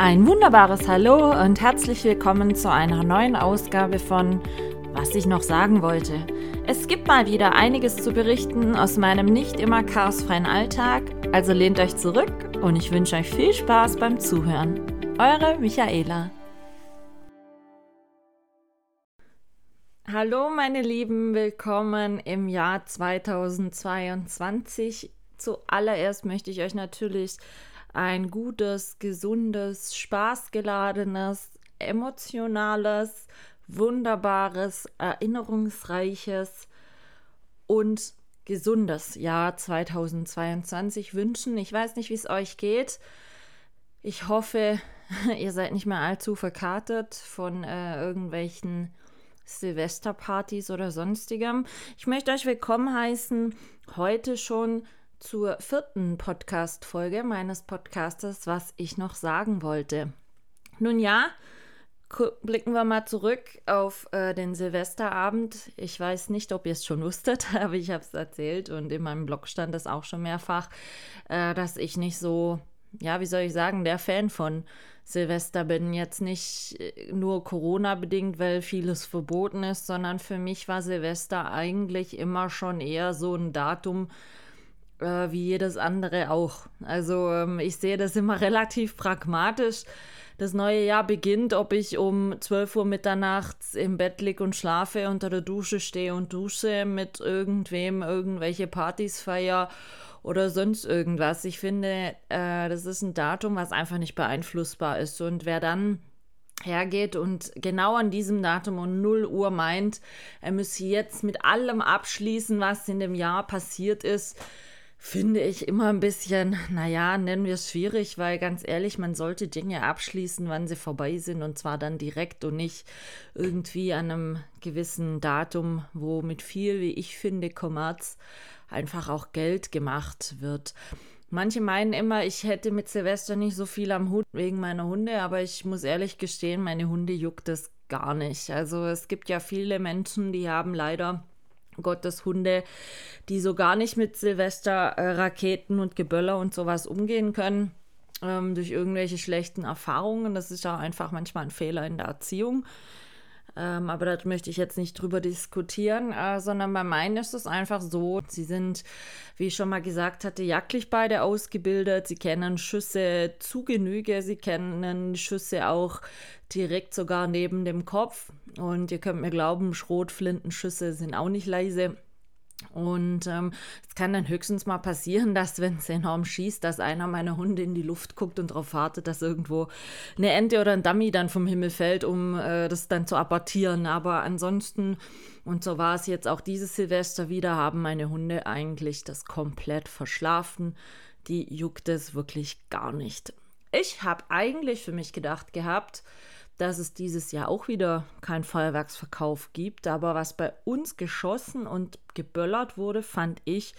Ein 0.00 0.28
wunderbares 0.28 0.86
Hallo 0.86 1.32
und 1.42 1.60
herzlich 1.60 2.04
willkommen 2.04 2.54
zu 2.54 2.70
einer 2.70 3.02
neuen 3.02 3.34
Ausgabe 3.34 3.98
von 3.98 4.40
Was 4.92 5.12
ich 5.16 5.26
noch 5.26 5.42
sagen 5.42 5.82
wollte. 5.82 6.24
Es 6.68 6.86
gibt 6.86 7.08
mal 7.08 7.26
wieder 7.26 7.56
einiges 7.56 7.96
zu 7.96 8.12
berichten 8.12 8.76
aus 8.76 8.96
meinem 8.96 9.26
nicht 9.26 9.58
immer 9.58 9.82
chaosfreien 9.82 10.46
Alltag, 10.46 11.02
also 11.32 11.52
lehnt 11.52 11.80
euch 11.80 11.96
zurück 11.96 12.32
und 12.62 12.76
ich 12.76 12.92
wünsche 12.92 13.16
euch 13.16 13.28
viel 13.28 13.52
Spaß 13.52 13.96
beim 13.96 14.20
Zuhören. 14.20 14.80
Eure 15.18 15.58
Michaela. 15.58 16.30
Hallo 20.06 20.48
meine 20.48 20.82
Lieben, 20.82 21.34
willkommen 21.34 22.20
im 22.20 22.46
Jahr 22.46 22.86
2022. 22.86 25.10
Zuallererst 25.38 26.24
möchte 26.24 26.52
ich 26.52 26.62
euch 26.62 26.76
natürlich 26.76 27.38
ein 27.92 28.30
gutes, 28.30 28.98
gesundes, 28.98 29.96
spaßgeladenes, 29.96 31.50
emotionales, 31.78 33.26
wunderbares, 33.66 34.86
erinnerungsreiches 34.98 36.68
und 37.66 38.14
gesundes 38.44 39.14
Jahr 39.14 39.56
2022 39.56 41.14
wünschen. 41.14 41.58
Ich 41.58 41.72
weiß 41.72 41.96
nicht, 41.96 42.08
wie 42.10 42.14
es 42.14 42.28
euch 42.28 42.56
geht. 42.56 42.98
Ich 44.02 44.28
hoffe, 44.28 44.80
ihr 45.38 45.52
seid 45.52 45.72
nicht 45.72 45.86
mehr 45.86 45.98
allzu 46.00 46.34
verkartet 46.34 47.14
von 47.14 47.62
äh, 47.64 48.00
irgendwelchen 48.00 48.94
Silvesterpartys 49.44 50.70
oder 50.70 50.90
sonstigem. 50.90 51.66
Ich 51.96 52.06
möchte 52.06 52.32
euch 52.32 52.46
willkommen 52.46 52.94
heißen, 52.94 53.54
heute 53.96 54.36
schon 54.36 54.84
zur 55.18 55.56
vierten 55.60 56.16
Podcast-Folge 56.16 57.22
meines 57.22 57.62
Podcastes, 57.62 58.46
was 58.46 58.72
ich 58.76 58.98
noch 58.98 59.14
sagen 59.14 59.62
wollte. 59.62 60.12
Nun 60.78 60.98
ja, 60.98 61.26
blicken 62.42 62.72
wir 62.72 62.84
mal 62.84 63.04
zurück 63.06 63.42
auf 63.66 64.08
äh, 64.12 64.32
den 64.34 64.54
Silvesterabend. 64.54 65.72
Ich 65.76 65.98
weiß 65.98 66.30
nicht, 66.30 66.52
ob 66.52 66.66
ihr 66.66 66.72
es 66.72 66.84
schon 66.84 67.02
wusstet, 67.02 67.54
aber 67.60 67.74
ich 67.74 67.90
habe 67.90 68.02
es 68.02 68.14
erzählt 68.14 68.70
und 68.70 68.92
in 68.92 69.02
meinem 69.02 69.26
Blog 69.26 69.48
stand 69.48 69.74
es 69.74 69.86
auch 69.86 70.04
schon 70.04 70.22
mehrfach, 70.22 70.70
äh, 71.28 71.52
dass 71.54 71.76
ich 71.76 71.96
nicht 71.96 72.18
so, 72.18 72.60
ja, 73.00 73.20
wie 73.20 73.26
soll 73.26 73.40
ich 73.40 73.52
sagen, 73.52 73.84
der 73.84 73.98
Fan 73.98 74.30
von 74.30 74.64
Silvester 75.04 75.64
bin. 75.64 75.92
Jetzt 75.94 76.20
nicht 76.20 76.76
äh, 76.78 77.12
nur 77.12 77.42
Corona-bedingt, 77.42 78.38
weil 78.38 78.62
vieles 78.62 79.04
verboten 79.04 79.64
ist, 79.64 79.86
sondern 79.86 80.18
für 80.18 80.38
mich 80.38 80.68
war 80.68 80.80
Silvester 80.80 81.50
eigentlich 81.50 82.18
immer 82.18 82.50
schon 82.50 82.80
eher 82.80 83.14
so 83.14 83.34
ein 83.34 83.52
Datum, 83.52 84.08
wie 85.00 85.44
jedes 85.44 85.76
andere 85.76 86.30
auch. 86.30 86.66
Also 86.84 87.30
ähm, 87.30 87.58
ich 87.58 87.76
sehe 87.76 87.96
das 87.96 88.16
immer 88.16 88.40
relativ 88.40 88.96
pragmatisch. 88.96 89.84
Das 90.38 90.54
neue 90.54 90.84
Jahr 90.84 91.04
beginnt, 91.04 91.52
ob 91.52 91.72
ich 91.72 91.98
um 91.98 92.40
12 92.40 92.76
Uhr 92.76 92.84
mitternachts 92.84 93.74
im 93.74 93.96
Bett 93.96 94.20
liege 94.20 94.44
und 94.44 94.54
schlafe, 94.54 95.08
unter 95.08 95.30
der 95.30 95.40
Dusche 95.40 95.80
stehe 95.80 96.14
und 96.14 96.32
dusche, 96.32 96.84
mit 96.84 97.18
irgendwem 97.18 98.02
irgendwelche 98.02 98.68
Partys 98.68 99.20
feier 99.20 99.68
oder 100.22 100.48
sonst 100.50 100.84
irgendwas. 100.84 101.44
Ich 101.44 101.58
finde, 101.58 102.14
äh, 102.28 102.68
das 102.68 102.86
ist 102.86 103.02
ein 103.02 103.14
Datum, 103.14 103.56
was 103.56 103.72
einfach 103.72 103.98
nicht 103.98 104.14
beeinflussbar 104.14 105.00
ist. 105.00 105.20
Und 105.20 105.44
wer 105.44 105.58
dann 105.58 105.98
hergeht 106.62 107.16
und 107.16 107.52
genau 107.56 107.96
an 107.96 108.10
diesem 108.10 108.42
Datum 108.42 108.78
um 108.78 109.00
0 109.00 109.26
Uhr 109.26 109.50
meint, 109.50 110.00
er 110.40 110.52
müsse 110.52 110.84
jetzt 110.84 111.24
mit 111.24 111.44
allem 111.44 111.80
abschließen, 111.80 112.60
was 112.60 112.88
in 112.88 113.00
dem 113.00 113.14
Jahr 113.14 113.46
passiert 113.46 114.04
ist, 114.04 114.38
finde 114.98 115.40
ich 115.40 115.68
immer 115.68 115.88
ein 115.88 116.00
bisschen, 116.00 116.56
naja, 116.70 117.16
nennen 117.16 117.44
wir 117.44 117.54
es 117.54 117.70
schwierig, 117.70 118.18
weil 118.18 118.38
ganz 118.38 118.62
ehrlich, 118.66 118.98
man 118.98 119.14
sollte 119.14 119.48
Dinge 119.48 119.84
abschließen, 119.84 120.48
wann 120.48 120.66
sie 120.66 120.76
vorbei 120.76 121.18
sind 121.18 121.42
und 121.42 121.56
zwar 121.56 121.78
dann 121.78 121.98
direkt 121.98 122.44
und 122.44 122.56
nicht 122.56 122.86
irgendwie 123.34 123.92
an 123.94 124.10
einem 124.10 124.38
gewissen 124.60 125.20
Datum, 125.20 125.84
wo 125.94 126.20
mit 126.20 126.42
viel, 126.42 126.80
wie 126.80 126.92
ich 126.92 127.16
finde, 127.16 127.48
Kommerz 127.48 128.18
einfach 128.68 129.08
auch 129.08 129.32
Geld 129.32 129.72
gemacht 129.72 130.36
wird. 130.40 130.74
Manche 131.30 131.60
meinen 131.60 131.92
immer, 131.92 132.24
ich 132.24 132.42
hätte 132.44 132.70
mit 132.70 132.88
Silvester 132.88 133.36
nicht 133.36 133.54
so 133.54 133.66
viel 133.66 133.92
am 133.92 134.10
Hut 134.10 134.24
wegen 134.32 134.58
meiner 134.58 134.86
Hunde, 134.86 135.20
aber 135.20 135.42
ich 135.42 135.64
muss 135.64 135.84
ehrlich 135.84 136.18
gestehen, 136.18 136.62
meine 136.62 136.88
Hunde 136.88 137.12
juckt 137.12 137.48
es 137.48 137.70
gar 137.88 138.14
nicht. 138.14 138.50
Also 138.50 138.84
es 138.84 139.08
gibt 139.08 139.28
ja 139.28 139.38
viele 139.38 139.78
Menschen, 139.78 140.32
die 140.32 140.48
haben 140.48 140.74
leider 140.74 141.24
Gottes 141.82 142.24
Hunde, 142.24 142.64
die 143.28 143.40
so 143.40 143.54
gar 143.54 143.76
nicht 143.76 143.96
mit 143.96 144.16
Silvester-Raketen 144.16 145.80
und 145.80 145.96
Geböller 145.96 146.38
und 146.38 146.54
sowas 146.54 146.86
umgehen 146.86 147.32
können, 147.32 147.72
ähm, 148.22 148.54
durch 148.54 148.70
irgendwelche 148.70 149.18
schlechten 149.18 149.64
Erfahrungen. 149.64 150.34
Das 150.34 150.50
ist 150.50 150.64
ja 150.64 150.76
einfach 150.76 151.12
manchmal 151.12 151.44
ein 151.44 151.50
Fehler 151.50 151.86
in 151.86 151.98
der 151.98 152.06
Erziehung. 152.06 152.64
Ähm, 153.58 153.90
aber 153.90 154.04
da 154.06 154.18
möchte 154.24 154.50
ich 154.50 154.56
jetzt 154.56 154.78
nicht 154.78 154.94
drüber 154.94 155.20
diskutieren, 155.20 156.12
äh, 156.12 156.38
sondern 156.40 156.72
bei 156.72 156.84
meinen 156.84 157.16
ist 157.16 157.34
es 157.34 157.48
einfach 157.48 157.80
so, 157.80 158.22
sie 158.28 158.44
sind, 158.44 158.84
wie 159.36 159.48
ich 159.48 159.56
schon 159.56 159.68
mal 159.68 159.82
gesagt 159.82 160.24
hatte, 160.24 160.44
jagdlich 160.44 160.90
beide 160.90 161.22
ausgebildet. 161.22 162.06
Sie 162.06 162.14
kennen 162.14 162.56
Schüsse 162.56 163.34
zu 163.40 163.64
Genüge, 163.64 164.22
sie 164.22 164.36
kennen 164.36 165.16
Schüsse 165.16 165.68
auch 165.68 166.00
direkt 166.54 166.94
sogar 166.94 167.26
neben 167.26 167.64
dem 167.64 167.84
Kopf. 167.84 168.30
Und 168.58 168.90
ihr 168.90 168.98
könnt 168.98 169.20
mir 169.20 169.30
glauben, 169.30 169.74
Schrotflintenschüsse 169.74 170.92
sind 170.92 171.14
auch 171.14 171.28
nicht 171.28 171.46
leise. 171.46 171.96
Und 172.74 173.28
ähm, 173.28 173.52
es 173.88 173.94
kann 173.94 174.12
dann 174.12 174.28
höchstens 174.28 174.66
mal 174.66 174.78
passieren, 174.78 175.34
dass, 175.34 175.60
wenn 175.60 175.78
es 175.78 175.88
enorm 175.88 176.24
schießt, 176.24 176.62
dass 176.62 176.80
einer 176.80 177.06
meiner 177.06 177.36
Hunde 177.36 177.62
in 177.62 177.74
die 177.74 177.82
Luft 177.82 178.16
guckt 178.16 178.38
und 178.38 178.50
darauf 178.50 178.74
wartet, 178.74 179.06
dass 179.06 179.22
irgendwo 179.22 179.68
eine 180.16 180.32
Ente 180.32 180.60
oder 180.60 180.72
ein 180.72 180.82
Dummy 180.82 181.10
dann 181.10 181.28
vom 181.28 181.46
Himmel 181.46 181.70
fällt, 181.70 182.04
um 182.04 182.36
äh, 182.36 182.68
das 182.68 182.88
dann 182.88 183.06
zu 183.06 183.16
abortieren. 183.16 183.86
Aber 183.86 184.22
ansonsten, 184.22 184.96
und 185.44 185.62
so 185.62 185.78
war 185.78 185.94
es 185.94 186.06
jetzt 186.06 186.26
auch 186.26 186.40
dieses 186.40 186.74
Silvester 186.74 187.28
wieder, 187.28 187.54
haben 187.54 187.80
meine 187.80 188.10
Hunde 188.10 188.46
eigentlich 188.46 189.04
das 189.04 189.24
komplett 189.24 189.88
verschlafen. 189.88 190.74
Die 191.28 191.54
juckt 191.54 191.88
es 191.88 192.14
wirklich 192.14 192.68
gar 192.70 192.92
nicht. 192.92 193.34
Ich 193.70 194.02
habe 194.02 194.24
eigentlich 194.30 194.82
für 194.82 194.92
mich 194.92 195.12
gedacht 195.12 195.52
gehabt, 195.52 196.02
dass 196.58 196.78
es 196.78 196.92
dieses 196.92 197.32
Jahr 197.32 197.48
auch 197.48 197.68
wieder 197.68 198.04
keinen 198.20 198.44
Feuerwerksverkauf 198.44 199.52
gibt. 199.52 199.86
Aber 199.86 200.14
was 200.14 200.36
bei 200.36 200.52
uns 200.64 200.96
geschossen 200.96 201.66
und 201.66 201.98
geböllert 202.14 202.76
wurde, 202.76 203.02
fand 203.02 203.40
ich 203.44 203.74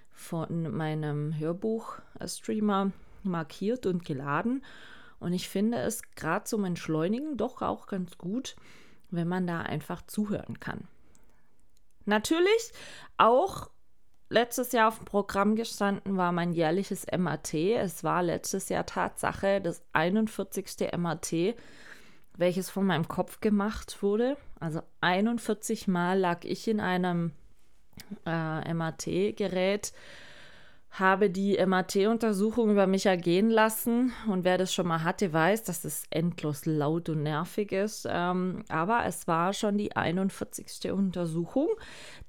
von 0.09 0.75
meinem 0.75 1.37
Hörbuch-Streamer 1.37 2.91
markiert 3.21 3.85
und 3.85 4.03
geladen. 4.03 4.65
Und 5.19 5.33
ich 5.33 5.47
finde 5.47 5.77
es 5.77 6.01
gerade 6.15 6.45
zum 6.45 6.65
Entschleunigen 6.65 7.37
doch 7.37 7.61
auch 7.61 7.85
ganz 7.85 8.17
gut, 8.17 8.55
wenn 9.11 9.27
man 9.27 9.45
da 9.45 9.61
einfach 9.61 10.01
zuhören 10.07 10.59
kann. 10.59 10.87
Natürlich 12.05 12.71
auch 13.17 13.69
letztes 14.29 14.71
Jahr 14.71 14.87
auf 14.87 14.97
dem 14.97 15.05
Programm 15.05 15.55
gestanden 15.55 16.17
war 16.17 16.31
mein 16.31 16.51
jährliches 16.51 17.05
MAT. 17.15 17.53
Es 17.53 18.03
war 18.03 18.23
letztes 18.23 18.69
Jahr 18.69 18.87
Tatsache 18.87 19.61
das 19.61 19.83
41. 19.93 20.89
MAT, 20.97 21.55
welches 22.37 22.69
von 22.69 22.85
meinem 22.85 23.07
Kopf 23.07 23.39
gemacht 23.41 24.01
wurde. 24.01 24.37
Also 24.59 24.81
41 25.01 25.87
Mal 25.87 26.19
lag 26.19 26.43
ich 26.43 26.67
in 26.67 26.79
einem 26.79 27.31
äh, 28.25 28.73
MAT-Gerät 28.73 29.93
habe 30.91 31.29
die 31.29 31.63
MAT-Untersuchung 31.63 32.71
über 32.71 32.87
mich 32.87 33.05
ergehen 33.05 33.49
lassen. 33.49 34.13
Und 34.27 34.43
wer 34.43 34.57
das 34.57 34.73
schon 34.73 34.87
mal 34.87 35.03
hatte, 35.03 35.31
weiß, 35.31 35.63
dass 35.63 35.85
es 35.85 36.05
endlos 36.09 36.65
laut 36.65 37.09
und 37.09 37.23
nervig 37.23 37.71
ist. 37.71 38.07
Ähm, 38.09 38.63
aber 38.69 39.05
es 39.05 39.27
war 39.27 39.53
schon 39.53 39.77
die 39.77 39.95
41. 39.95 40.91
Untersuchung, 40.91 41.67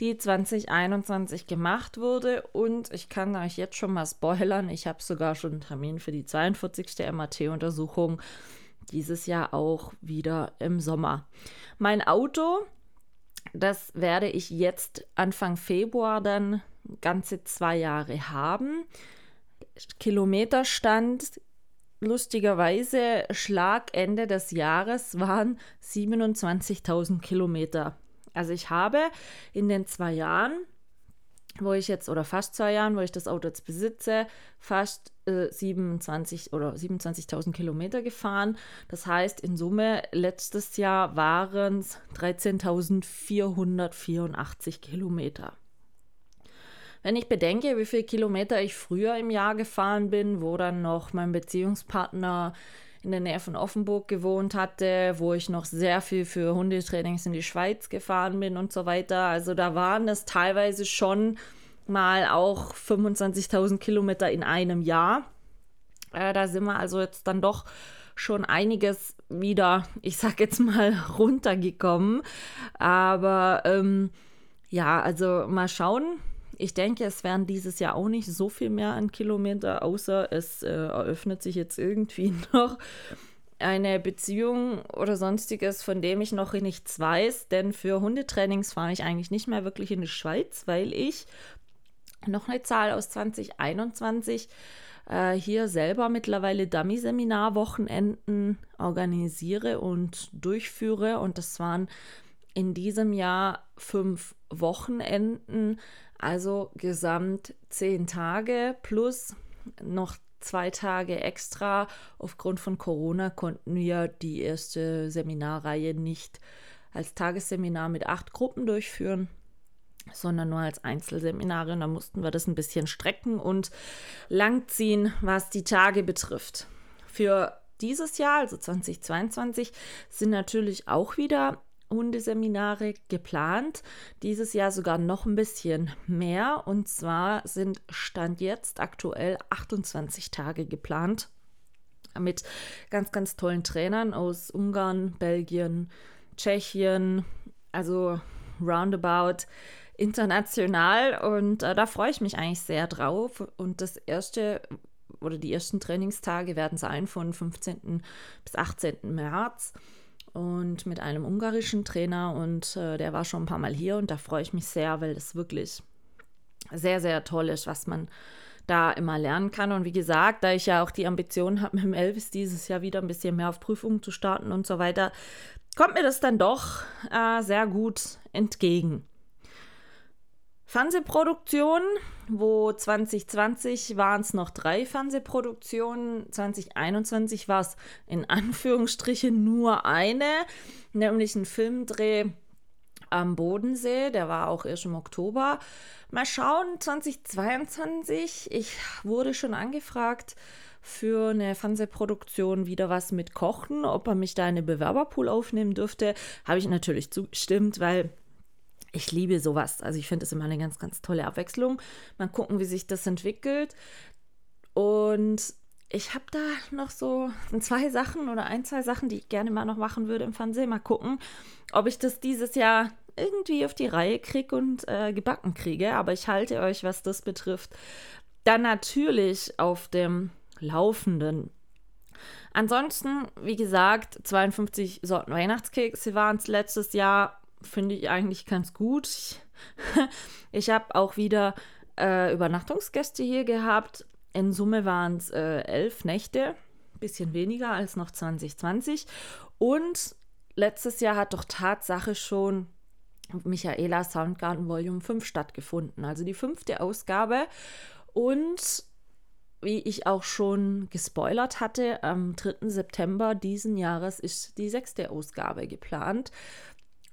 die 0.01 0.19
2021 0.19 1.47
gemacht 1.47 1.99
wurde. 1.99 2.43
Und 2.53 2.93
ich 2.93 3.09
kann 3.09 3.37
euch 3.37 3.57
jetzt 3.57 3.77
schon 3.77 3.93
mal 3.93 4.07
spoilern, 4.07 4.69
ich 4.69 4.87
habe 4.87 5.03
sogar 5.03 5.35
schon 5.35 5.53
einen 5.53 5.61
Termin 5.61 5.99
für 5.99 6.13
die 6.13 6.25
42. 6.25 7.11
MAT-Untersuchung. 7.13 8.21
Dieses 8.93 9.27
Jahr 9.27 9.55
auch 9.55 9.93
wieder 10.01 10.53
im 10.59 10.81
Sommer. 10.81 11.27
Mein 11.79 12.03
Auto, 12.03 12.61
das 13.53 13.93
werde 13.95 14.29
ich 14.29 14.51
jetzt 14.51 15.07
Anfang 15.15 15.57
Februar 15.57 16.21
dann 16.21 16.63
ganze 17.01 17.45
zwei 17.45 17.77
Jahre 17.77 18.31
haben. 18.31 18.85
Kilometerstand 19.99 21.41
lustigerweise 22.01 23.25
Schlagende 23.31 24.27
des 24.27 24.51
Jahres 24.51 25.19
waren 25.19 25.59
27.000 25.83 27.21
Kilometer. 27.21 27.97
Also 28.35 28.53
ich 28.53 28.71
habe 28.71 29.01
in 29.53 29.69
den 29.69 29.87
zwei 29.87 30.13
Jahren, 30.13 30.65
wo 31.63 31.73
ich 31.73 31.89
jetzt, 31.89 32.09
oder 32.09 32.25
fast 32.25 32.55
zwei 32.55 32.73
Jahren, 32.73 32.97
wo 32.97 33.01
ich 33.01 33.13
das 33.13 33.29
Auto 33.29 33.49
jetzt 33.49 33.65
besitze, 33.65 34.27
fast 34.59 35.13
äh, 35.27 35.49
27 35.51 36.53
oder 36.53 36.75
27.000 36.75 37.53
Kilometer 37.53 38.03
gefahren. 38.03 38.59
Das 38.89 39.07
heißt, 39.07 39.41
in 39.41 39.57
Summe 39.57 40.03
letztes 40.13 40.77
Jahr 40.77 41.17
waren 41.17 41.79
es 41.81 41.99
13.484 42.17 44.81
Kilometer. 44.81 45.57
Wenn 47.03 47.17
ich 47.17 47.29
bedenke, 47.29 47.77
wie 47.79 47.87
viele 47.87 48.05
Kilometer 48.05 48.61
ich 48.61 48.75
früher 48.75 49.17
im 49.17 49.31
Jahr 49.31 49.55
gefahren 49.55 50.11
bin, 50.11 50.43
wo 50.43 50.57
dann 50.57 50.83
noch 50.83 51.13
mein 51.13 51.31
Beziehungspartner 51.33 52.53
in 53.09 53.13
der 53.13 53.21
Nähe 53.21 53.41
von 53.41 53.57
Offenburg 53.57 54.07
gewohnt 54.07 54.55
hatte, 54.55 55.15
wo 55.17 55.33
ich 55.33 55.49
noch 55.49 55.65
sehr 55.65 56.03
viel 56.03 56.27
für 56.27 56.55
Hundetrainings 56.55 57.25
in 57.25 57.33
die 57.33 57.43
Schweiz 57.43 57.89
gefahren 57.89 58.39
bin 58.39 58.59
und 58.59 58.71
so 58.71 58.85
weiter. 58.85 59.21
Also 59.21 59.55
da 59.55 59.75
waren 59.75 60.07
es 60.09 60.27
teilweise 60.27 60.85
schon 60.85 61.39
mal 61.87 62.29
auch 62.29 62.75
25.000 62.75 63.79
Kilometer 63.79 64.31
in 64.31 64.43
einem 64.43 64.83
Jahr. 64.83 65.25
Äh, 66.13 66.35
da 66.35 66.49
sind 66.49 66.65
wir 66.65 66.79
also 66.79 67.01
jetzt 67.01 67.27
dann 67.27 67.41
doch 67.41 67.65
schon 68.15 68.45
einiges 68.45 69.17
wieder, 69.31 69.87
ich 70.03 70.19
sag 70.19 70.39
jetzt 70.39 70.61
mal, 70.61 70.93
runtergekommen. 71.19 72.21
Aber 72.75 73.63
ähm, 73.65 74.11
ja, 74.69 75.01
also 75.01 75.47
mal 75.49 75.69
schauen. 75.69 76.21
Ich 76.59 76.75
denke, 76.75 77.05
es 77.05 77.25
werden 77.25 77.47
dieses 77.47 77.79
Jahr 77.79 77.95
auch 77.95 78.09
nicht 78.09 78.27
so 78.27 78.49
viel 78.49 78.69
mehr 78.69 78.93
an 78.93 79.13
Kilometer, 79.13 79.83
außer 79.83 80.33
es 80.33 80.63
äh, 80.63 80.69
eröffnet 80.69 81.43
sich 81.43 81.55
jetzt 81.55 81.79
irgendwie 81.79 82.35
noch 82.53 82.79
eine 83.61 83.99
Beziehung 83.99 84.83
oder 84.93 85.17
sonstiges, 85.17 85.83
von 85.83 86.03
dem 86.03 86.21
ich 86.21 86.33
noch 86.33 86.53
nichts 86.53 86.99
weiß. 86.99 87.49
Denn 87.49 87.73
für 87.73 88.01
Hundetrainings 88.01 88.73
fahre 88.73 88.93
ich 88.93 89.03
eigentlich 89.05 89.31
nicht 89.31 89.49
mehr 89.49 89.65
wirklich 89.65 89.91
in 89.91 90.01
die 90.01 90.09
Schweiz, 90.09 90.65
weil 90.67 90.93
ich 90.93 91.27
noch 92.27 92.49
eine 92.49 92.63
Zahl 92.63 92.93
aus 92.93 93.09
2021 93.11 94.49
äh, 95.09 95.33
hier 95.33 95.69
selber 95.69 96.09
mittlerweile 96.09 96.67
Dummy-Seminar-Wochenenden 96.67 98.59
organisiere 98.79 99.81
und 99.81 100.29
durchführe. 100.33 101.19
Und 101.19 101.39
das 101.39 101.59
waren 101.59 101.89
in 102.55 102.75
diesem 102.75 103.13
Jahr 103.13 103.69
fünf 103.77 104.35
Wochenenden 104.51 105.79
also 106.19 106.71
gesamt 106.75 107.55
zehn 107.69 108.07
Tage 108.07 108.77
plus 108.83 109.35
noch 109.83 110.17
zwei 110.41 110.71
Tage 110.71 111.21
extra. 111.21 111.89
Aufgrund 112.19 112.61
von 112.61 112.79
Corona 112.79 113.31
konnten 113.31 113.75
wir 113.75 114.09
die 114.09 114.43
erste 114.43 115.11
Seminarreihe 115.11 115.95
nicht 115.95 116.41
als 116.93 117.15
Tagesseminar 117.15 117.89
mit 117.89 118.07
acht 118.07 118.33
Gruppen 118.33 118.67
durchführen, 118.67 119.29
sondern 120.13 120.49
nur 120.49 120.61
als 120.61 120.83
Einzelseminare. 120.85 121.73
Und 121.73 121.81
da 121.81 121.87
mussten 121.87 122.23
wir 122.23 122.31
das 122.31 122.47
ein 122.47 122.55
bisschen 122.55 122.87
strecken 122.87 123.39
und 123.39 123.71
langziehen, 124.29 125.13
was 125.21 125.51
die 125.51 125.65
Tage 125.65 126.03
betrifft. 126.03 126.67
Für 127.07 127.61
dieses 127.81 128.19
Jahr, 128.19 128.41
also 128.41 128.57
2022, 128.57 129.73
sind 130.09 130.31
natürlich 130.31 130.89
auch 130.89 131.17
wieder 131.17 131.63
Hundeseminare 131.91 132.95
geplant. 133.09 133.83
Dieses 134.23 134.53
Jahr 134.53 134.71
sogar 134.71 134.99
noch 134.99 135.27
ein 135.27 135.35
bisschen 135.35 135.91
mehr. 136.07 136.63
Und 136.67 136.89
zwar 136.89 137.47
sind 137.47 137.81
Stand 137.89 138.41
jetzt 138.41 138.81
aktuell 138.81 139.39
28 139.51 140.31
Tage 140.31 140.67
geplant. 140.67 141.29
Mit 142.19 142.43
ganz, 142.91 143.13
ganz 143.13 143.37
tollen 143.37 143.63
Trainern 143.63 144.13
aus 144.15 144.51
Ungarn, 144.51 145.13
Belgien, 145.19 145.91
Tschechien. 146.37 147.25
Also 147.73 148.21
roundabout 148.61 149.47
international. 149.97 151.19
Und 151.21 151.63
äh, 151.63 151.75
da 151.75 151.87
freue 151.87 152.11
ich 152.11 152.21
mich 152.21 152.39
eigentlich 152.39 152.61
sehr 152.61 152.87
drauf. 152.87 153.45
Und 153.57 153.81
das 153.81 153.97
erste 153.97 154.63
oder 155.21 155.39
die 155.39 155.53
ersten 155.53 155.81
Trainingstage 155.81 156.57
werden 156.57 156.79
sein 156.79 157.07
von 157.07 157.33
15. 157.33 158.03
bis 158.45 158.55
18. 158.55 158.99
März 159.03 159.73
und 160.39 160.87
mit 160.87 161.01
einem 161.01 161.25
ungarischen 161.25 161.85
Trainer 161.85 162.33
und 162.33 162.77
äh, 162.77 162.97
der 162.97 163.13
war 163.13 163.25
schon 163.25 163.43
ein 163.43 163.47
paar 163.47 163.59
Mal 163.59 163.75
hier 163.75 163.97
und 163.97 164.11
da 164.11 164.17
freue 164.17 164.43
ich 164.43 164.53
mich 164.53 164.67
sehr, 164.67 165.01
weil 165.01 165.15
das 165.15 165.35
wirklich 165.35 165.83
sehr, 166.71 167.01
sehr 167.01 167.25
toll 167.25 167.49
ist, 167.49 167.67
was 167.67 167.89
man 167.89 168.09
da 168.69 168.93
immer 168.93 169.19
lernen 169.19 169.51
kann. 169.51 169.73
Und 169.73 169.85
wie 169.85 169.93
gesagt, 169.93 170.45
da 170.45 170.53
ich 170.53 170.67
ja 170.67 170.83
auch 170.83 170.93
die 170.93 171.07
Ambition 171.07 171.61
habe, 171.61 171.77
mit 171.77 171.85
dem 171.85 171.95
Elvis 171.95 172.31
dieses 172.31 172.69
Jahr 172.69 172.83
wieder 172.83 173.01
ein 173.01 173.09
bisschen 173.09 173.35
mehr 173.35 173.49
auf 173.49 173.59
Prüfungen 173.59 174.03
zu 174.03 174.13
starten 174.13 174.53
und 174.53 174.67
so 174.67 174.79
weiter, 174.79 175.11
kommt 175.77 175.95
mir 175.95 176.03
das 176.03 176.21
dann 176.21 176.39
doch 176.39 176.83
äh, 177.11 177.43
sehr 177.43 177.67
gut 177.67 178.19
entgegen. 178.33 179.09
Fernsehproduktionen, 180.71 181.89
wo 182.29 182.71
2020 182.71 183.97
waren 183.97 184.21
es 184.21 184.35
noch 184.35 184.51
drei 184.51 184.85
Fernsehproduktionen, 184.85 186.31
2021 186.31 187.49
war 187.49 187.63
es 187.63 187.77
in 188.07 188.29
Anführungsstrichen 188.29 189.45
nur 189.45 189.87
eine, 189.87 190.31
nämlich 190.93 191.35
ein 191.37 191.47
Filmdreh 191.47 192.27
am 193.09 193.35
Bodensee, 193.35 194.11
der 194.11 194.29
war 194.29 194.51
auch 194.51 194.67
erst 194.67 194.85
im 194.85 194.95
Oktober. 194.95 195.59
Mal 196.11 196.27
schauen, 196.27 196.79
2022, 196.79 198.51
ich 198.51 198.77
wurde 199.05 199.33
schon 199.33 199.55
angefragt 199.55 200.37
für 200.83 201.31
eine 201.31 201.55
Fernsehproduktion 201.55 202.67
wieder 202.67 202.91
was 202.91 203.11
mit 203.11 203.33
Kochen, 203.33 203.87
ob 203.87 204.07
er 204.07 204.15
mich 204.15 204.35
da 204.35 204.43
in 204.43 204.49
eine 204.49 204.63
Bewerberpool 204.63 205.31
aufnehmen 205.31 205.73
dürfte, 205.73 206.13
habe 206.45 206.59
ich 206.59 206.69
natürlich 206.69 207.11
zugestimmt, 207.11 207.81
weil 207.81 208.11
ich 208.93 209.13
liebe 209.13 209.41
sowas. 209.41 209.81
Also 209.81 209.99
ich 209.99 210.09
finde 210.09 210.25
es 210.25 210.33
immer 210.33 210.45
eine 210.45 210.59
ganz, 210.59 210.79
ganz 210.79 211.01
tolle 211.03 211.27
Abwechslung. 211.27 211.81
Mal 212.17 212.29
gucken, 212.29 212.59
wie 212.59 212.65
sich 212.65 212.87
das 212.87 213.07
entwickelt. 213.07 213.75
Und 214.75 215.55
ich 215.91 216.15
habe 216.15 216.25
da 216.31 216.39
noch 216.71 216.91
so 216.91 217.31
zwei 217.61 217.89
Sachen 217.91 218.29
oder 218.29 218.45
ein, 218.45 218.65
zwei 218.65 218.83
Sachen, 218.83 219.09
die 219.09 219.19
ich 219.19 219.29
gerne 219.29 219.51
mal 219.51 219.65
noch 219.65 219.77
machen 219.77 220.09
würde 220.09 220.25
im 220.25 220.33
Fernsehen. 220.33 220.71
Mal 220.71 220.79
gucken, 220.79 221.19
ob 221.73 221.87
ich 221.87 221.99
das 221.99 222.21
dieses 222.21 222.55
Jahr 222.55 222.91
irgendwie 223.17 223.65
auf 223.65 223.75
die 223.75 223.87
Reihe 223.87 224.19
kriege 224.19 224.55
und 224.55 224.87
äh, 224.87 225.13
gebacken 225.13 225.55
kriege. 225.55 225.95
Aber 225.95 226.13
ich 226.13 226.29
halte 226.29 226.61
euch, 226.61 226.85
was 226.85 227.03
das 227.03 227.23
betrifft, 227.23 227.71
dann 228.45 228.63
natürlich 228.63 229.59
auf 229.59 229.89
dem 229.89 230.31
Laufenden. 230.61 231.51
Ansonsten, 232.53 233.27
wie 233.41 233.57
gesagt, 233.57 234.19
52 234.25 235.01
Sorten 235.03 235.33
Weihnachtskekse 235.33 236.15
waren 236.15 236.37
es 236.37 236.49
letztes 236.49 236.93
Jahr 236.93 237.41
finde 237.63 237.95
ich 237.95 238.09
eigentlich 238.09 238.47
ganz 238.47 238.73
gut. 238.75 239.07
Ich, 239.07 239.41
ich 240.53 240.71
habe 240.71 240.95
auch 240.95 241.17
wieder 241.17 241.55
äh, 241.99 242.33
Übernachtungsgäste 242.33 243.23
hier 243.23 243.45
gehabt. 243.45 244.07
In 244.33 244.53
Summe 244.53 244.85
waren 244.85 245.17
es 245.17 245.31
äh, 245.31 245.63
elf 245.63 246.05
Nächte, 246.05 246.55
bisschen 247.01 247.33
weniger 247.33 247.71
als 247.71 247.97
noch 247.97 248.11
2020. 248.11 249.07
Und 249.59 250.15
letztes 250.55 251.01
Jahr 251.01 251.17
hat 251.17 251.33
doch 251.33 251.45
Tatsache 251.45 252.15
schon 252.15 252.67
Michaela 253.45 254.05
Soundgarden 254.05 254.69
Volume 254.69 255.01
5 255.01 255.25
stattgefunden, 255.25 256.05
also 256.05 256.25
die 256.25 256.35
fünfte 256.35 256.81
Ausgabe. 256.81 257.47
Und 258.13 258.85
wie 259.61 259.81
ich 259.81 260.07
auch 260.07 260.23
schon 260.23 260.89
gespoilert 260.91 261.61
hatte, 261.61 262.03
am 262.03 262.37
3. 262.37 262.69
September 262.69 263.35
diesen 263.35 263.77
Jahres 263.77 264.21
ist 264.21 264.57
die 264.59 264.71
sechste 264.71 265.11
Ausgabe 265.11 265.67
geplant. 265.67 266.31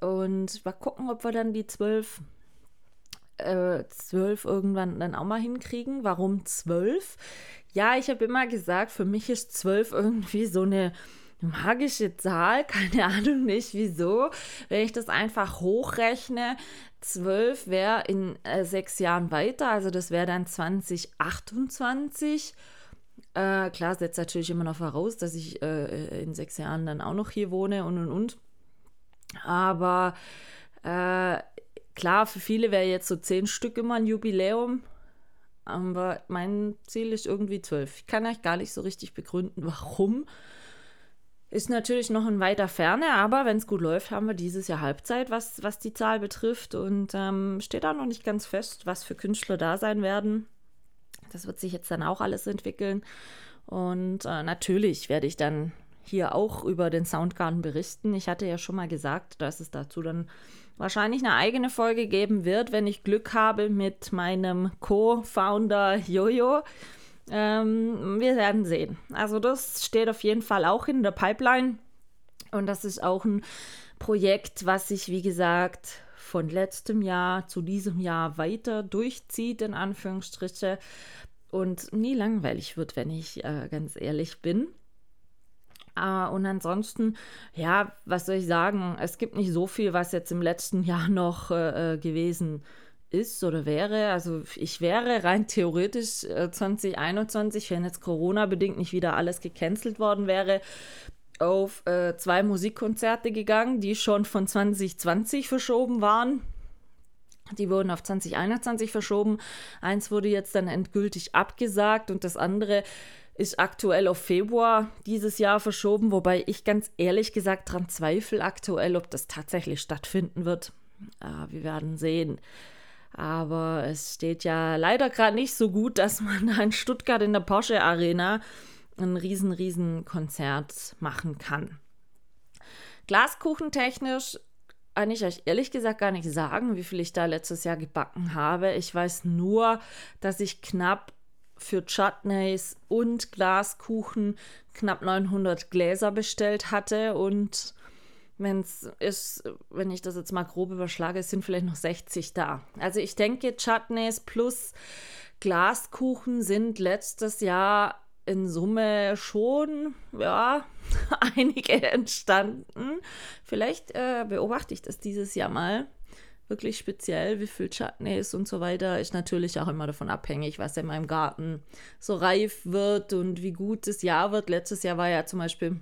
Und 0.01 0.63
mal 0.65 0.73
gucken, 0.73 1.09
ob 1.09 1.23
wir 1.23 1.31
dann 1.31 1.53
die 1.53 1.67
zwölf, 1.67 2.21
äh, 3.37 3.83
zwölf 3.89 4.45
irgendwann 4.45 4.99
dann 4.99 5.15
auch 5.15 5.23
mal 5.23 5.39
hinkriegen. 5.39 6.03
Warum 6.03 6.45
zwölf? 6.45 7.17
Ja, 7.73 7.97
ich 7.97 8.09
habe 8.09 8.25
immer 8.25 8.47
gesagt, 8.47 8.91
für 8.91 9.05
mich 9.05 9.29
ist 9.29 9.55
zwölf 9.55 9.91
irgendwie 9.91 10.45
so 10.45 10.61
eine 10.61 10.93
magische 11.41 12.15
Zahl, 12.17 12.63
keine 12.67 13.05
Ahnung 13.05 13.45
nicht 13.45 13.73
wieso. 13.73 14.29
Wenn 14.69 14.85
ich 14.85 14.91
das 14.91 15.09
einfach 15.09 15.61
hochrechne, 15.61 16.57
zwölf 17.01 17.67
wäre 17.67 18.03
in 18.07 18.37
äh, 18.43 18.63
sechs 18.63 18.99
Jahren 18.99 19.31
weiter, 19.31 19.69
also 19.69 19.91
das 19.91 20.11
wäre 20.11 20.25
dann 20.25 20.45
2028. 20.45 22.53
Äh, 23.33 23.69
klar, 23.71 23.95
setzt 23.95 24.17
natürlich 24.17 24.49
immer 24.49 24.63
noch 24.63 24.77
voraus, 24.77 25.17
dass 25.17 25.35
ich 25.35 25.61
äh, 25.61 26.23
in 26.23 26.33
sechs 26.33 26.57
Jahren 26.57 26.85
dann 26.85 27.01
auch 27.01 27.13
noch 27.13 27.29
hier 27.29 27.51
wohne 27.51 27.85
und 27.85 27.97
und 27.97 28.09
und. 28.09 28.37
Aber 29.43 30.13
äh, 30.83 31.37
klar, 31.95 32.25
für 32.25 32.39
viele 32.39 32.71
wäre 32.71 32.85
jetzt 32.85 33.07
so 33.07 33.15
zehn 33.15 33.47
Stück 33.47 33.77
immer 33.77 33.95
ein 33.95 34.07
Jubiläum. 34.07 34.83
Aber 35.65 36.21
mein 36.27 36.75
Ziel 36.85 37.11
ist 37.11 37.25
irgendwie 37.25 37.61
zwölf. 37.61 37.97
Ich 37.97 38.07
kann 38.07 38.25
euch 38.25 38.41
gar 38.43 38.57
nicht 38.57 38.71
so 38.71 38.81
richtig 38.81 39.13
begründen, 39.13 39.65
warum. 39.65 40.25
Ist 41.49 41.69
natürlich 41.69 42.09
noch 42.09 42.27
in 42.27 42.39
weiter 42.39 42.67
Ferne, 42.67 43.13
aber 43.13 43.45
wenn 43.45 43.57
es 43.57 43.67
gut 43.67 43.81
läuft, 43.81 44.11
haben 44.11 44.27
wir 44.27 44.33
dieses 44.33 44.67
Jahr 44.67 44.81
Halbzeit, 44.81 45.29
was, 45.29 45.63
was 45.63 45.79
die 45.79 45.93
Zahl 45.93 46.19
betrifft. 46.19 46.75
Und 46.75 47.13
ähm, 47.13 47.61
steht 47.61 47.85
auch 47.85 47.95
noch 47.95 48.05
nicht 48.05 48.23
ganz 48.23 48.45
fest, 48.45 48.85
was 48.85 49.03
für 49.03 49.15
Künstler 49.15 49.57
da 49.57 49.77
sein 49.77 50.01
werden. 50.01 50.47
Das 51.31 51.47
wird 51.47 51.59
sich 51.59 51.71
jetzt 51.71 51.89
dann 51.89 52.03
auch 52.03 52.21
alles 52.21 52.45
entwickeln. 52.45 53.03
Und 53.65 54.25
äh, 54.25 54.43
natürlich 54.43 55.09
werde 55.09 55.27
ich 55.27 55.37
dann 55.37 55.71
hier 56.07 56.35
auch 56.35 56.63
über 56.63 56.89
den 56.89 57.05
Soundgarden 57.05 57.61
berichten. 57.61 58.13
Ich 58.13 58.27
hatte 58.27 58.45
ja 58.45 58.57
schon 58.57 58.75
mal 58.75 58.87
gesagt, 58.87 59.41
dass 59.41 59.59
es 59.59 59.71
dazu 59.71 60.01
dann 60.01 60.29
wahrscheinlich 60.77 61.23
eine 61.23 61.35
eigene 61.35 61.69
Folge 61.69 62.07
geben 62.07 62.45
wird, 62.45 62.71
wenn 62.71 62.87
ich 62.87 63.03
Glück 63.03 63.33
habe 63.33 63.69
mit 63.69 64.11
meinem 64.11 64.71
Co-Founder 64.79 65.97
Jojo. 66.07 66.61
Ähm, 67.29 68.19
wir 68.19 68.35
werden 68.35 68.65
sehen. 68.65 68.97
Also 69.11 69.39
das 69.39 69.83
steht 69.85 70.09
auf 70.09 70.23
jeden 70.23 70.41
Fall 70.41 70.65
auch 70.65 70.87
in 70.87 71.01
der 71.01 71.11
Pipeline 71.11 71.77
und 72.51 72.67
das 72.67 72.85
ist 72.85 73.03
auch 73.03 73.25
ein 73.25 73.43
Projekt, 73.99 74.65
was 74.65 74.89
sich, 74.89 75.07
wie 75.07 75.21
gesagt, 75.21 76.01
von 76.15 76.49
letztem 76.49 77.01
Jahr 77.01 77.47
zu 77.47 77.61
diesem 77.61 77.99
Jahr 77.99 78.37
weiter 78.37 78.83
durchzieht, 78.83 79.61
in 79.61 79.73
Anführungsstriche, 79.73 80.79
und 81.51 81.93
nie 81.93 82.13
langweilig 82.15 82.75
wird, 82.75 82.95
wenn 82.95 83.09
ich 83.09 83.43
äh, 83.45 83.69
ganz 83.71 83.95
ehrlich 83.99 84.41
bin. 84.41 84.67
Uh, 85.97 86.29
und 86.33 86.45
ansonsten, 86.45 87.15
ja, 87.53 87.93
was 88.05 88.25
soll 88.25 88.35
ich 88.35 88.47
sagen? 88.47 88.97
Es 88.99 89.17
gibt 89.17 89.37
nicht 89.37 89.53
so 89.53 89.65
viel, 89.65 89.93
was 89.93 90.11
jetzt 90.11 90.31
im 90.31 90.41
letzten 90.41 90.83
Jahr 90.83 91.07
noch 91.07 91.51
äh, 91.51 91.93
äh 91.93 91.97
gewesen 91.97 92.63
ist 93.09 93.43
oder 93.43 93.65
wäre. 93.65 94.11
Also 94.11 94.43
ich 94.55 94.81
wäre 94.81 95.23
rein 95.23 95.47
theoretisch 95.47 96.23
äh, 96.25 96.51
2021, 96.51 97.71
wenn 97.71 97.83
jetzt 97.83 98.01
Corona-bedingt 98.01 98.77
nicht 98.77 98.91
wieder 98.91 99.15
alles 99.15 99.39
gecancelt 99.39 99.99
worden 99.99 100.27
wäre, 100.27 100.61
auf 101.39 101.85
äh, 101.85 102.15
zwei 102.17 102.43
Musikkonzerte 102.43 103.31
gegangen, 103.31 103.81
die 103.81 103.95
schon 103.95 104.25
von 104.25 104.47
2020 104.47 105.47
verschoben 105.47 106.01
waren. 106.01 106.41
Die 107.57 107.69
wurden 107.69 107.91
auf 107.91 108.01
2021 108.01 108.91
verschoben. 108.91 109.37
Eins 109.79 110.09
wurde 110.09 110.29
jetzt 110.29 110.55
dann 110.55 110.67
endgültig 110.67 111.35
abgesagt 111.35 112.09
und 112.09 112.23
das 112.23 112.37
andere 112.37 112.83
ist 113.35 113.59
aktuell 113.59 114.07
auf 114.07 114.17
Februar 114.17 114.89
dieses 115.05 115.37
Jahr 115.37 115.59
verschoben, 115.59 116.11
wobei 116.11 116.43
ich 116.47 116.63
ganz 116.63 116.91
ehrlich 116.97 117.33
gesagt 117.33 117.69
daran 117.69 117.89
zweifle 117.89 118.41
aktuell, 118.43 118.95
ob 118.95 119.09
das 119.09 119.27
tatsächlich 119.27 119.81
stattfinden 119.81 120.45
wird. 120.45 120.71
Ah, 121.19 121.47
wir 121.49 121.63
werden 121.63 121.97
sehen. 121.97 122.39
Aber 123.11 123.83
es 123.85 124.15
steht 124.15 124.43
ja 124.43 124.77
leider 124.77 125.09
gerade 125.09 125.35
nicht 125.35 125.53
so 125.53 125.69
gut, 125.69 125.97
dass 125.99 126.21
man 126.21 126.47
in 126.59 126.71
Stuttgart 126.71 127.21
in 127.21 127.33
der 127.33 127.41
Porsche 127.41 127.81
Arena 127.81 128.41
ein 128.97 129.17
riesen, 129.17 129.51
riesen 129.51 130.05
Konzert 130.05 130.95
machen 130.99 131.37
kann. 131.37 131.77
Glaskuchentechnisch 133.07 134.39
kann 134.95 135.11
ich 135.11 135.25
euch 135.25 135.41
ehrlich 135.45 135.71
gesagt 135.71 135.99
gar 135.99 136.11
nicht 136.11 136.27
sagen, 136.31 136.77
wie 136.77 136.83
viel 136.83 137.01
ich 137.01 137.11
da 137.11 137.25
letztes 137.25 137.65
Jahr 137.65 137.75
gebacken 137.75 138.33
habe. 138.33 138.73
Ich 138.73 138.95
weiß 138.95 139.25
nur, 139.25 139.81
dass 140.21 140.39
ich 140.39 140.61
knapp 140.61 141.11
für 141.57 141.85
Chutneys 141.85 142.75
und 142.87 143.31
Glaskuchen 143.31 144.37
knapp 144.73 145.01
900 145.01 145.71
Gläser 145.71 146.11
bestellt 146.11 146.71
hatte 146.71 147.15
und 147.15 147.73
wenn 148.37 148.59
es 148.59 148.89
ist, 148.99 149.43
wenn 149.69 149.91
ich 149.91 150.01
das 150.01 150.15
jetzt 150.15 150.33
mal 150.33 150.43
grob 150.43 150.71
überschlage, 150.71 151.23
sind 151.23 151.45
vielleicht 151.45 151.65
noch 151.65 151.75
60 151.75 152.33
da. 152.33 152.61
Also 152.79 152.99
ich 152.99 153.15
denke, 153.15 153.55
Chutneys 153.55 154.19
plus 154.19 154.73
Glaskuchen 155.39 156.41
sind 156.41 156.79
letztes 156.79 157.39
Jahr 157.39 158.01
in 158.25 158.47
Summe 158.47 159.15
schon, 159.15 159.93
ja, 160.17 160.65
einige 161.35 161.81
entstanden. 161.91 162.99
Vielleicht 163.43 163.91
äh, 163.91 164.25
beobachte 164.27 164.73
ich 164.73 164.81
das 164.81 164.99
dieses 164.99 165.35
Jahr 165.35 165.49
mal 165.49 165.87
wirklich 166.47 166.77
speziell, 166.77 167.39
wie 167.39 167.47
viel 167.47 167.69
Chutneys 167.69 168.33
und 168.33 168.47
so 168.47 168.59
weiter, 168.59 168.99
ist 168.99 169.13
natürlich 169.13 169.59
auch 169.59 169.67
immer 169.67 169.87
davon 169.87 170.09
abhängig, 170.09 170.59
was 170.59 170.77
in 170.77 170.85
meinem 170.85 171.07
Garten 171.07 171.61
so 171.99 172.15
reif 172.15 172.61
wird 172.65 173.13
und 173.13 173.41
wie 173.41 173.53
gut 173.53 173.87
das 173.87 174.01
Jahr 174.01 174.31
wird. 174.31 174.49
Letztes 174.49 174.83
Jahr 174.83 174.97
war 174.97 175.09
ja 175.09 175.25
zum 175.25 175.39
Beispiel 175.39 175.79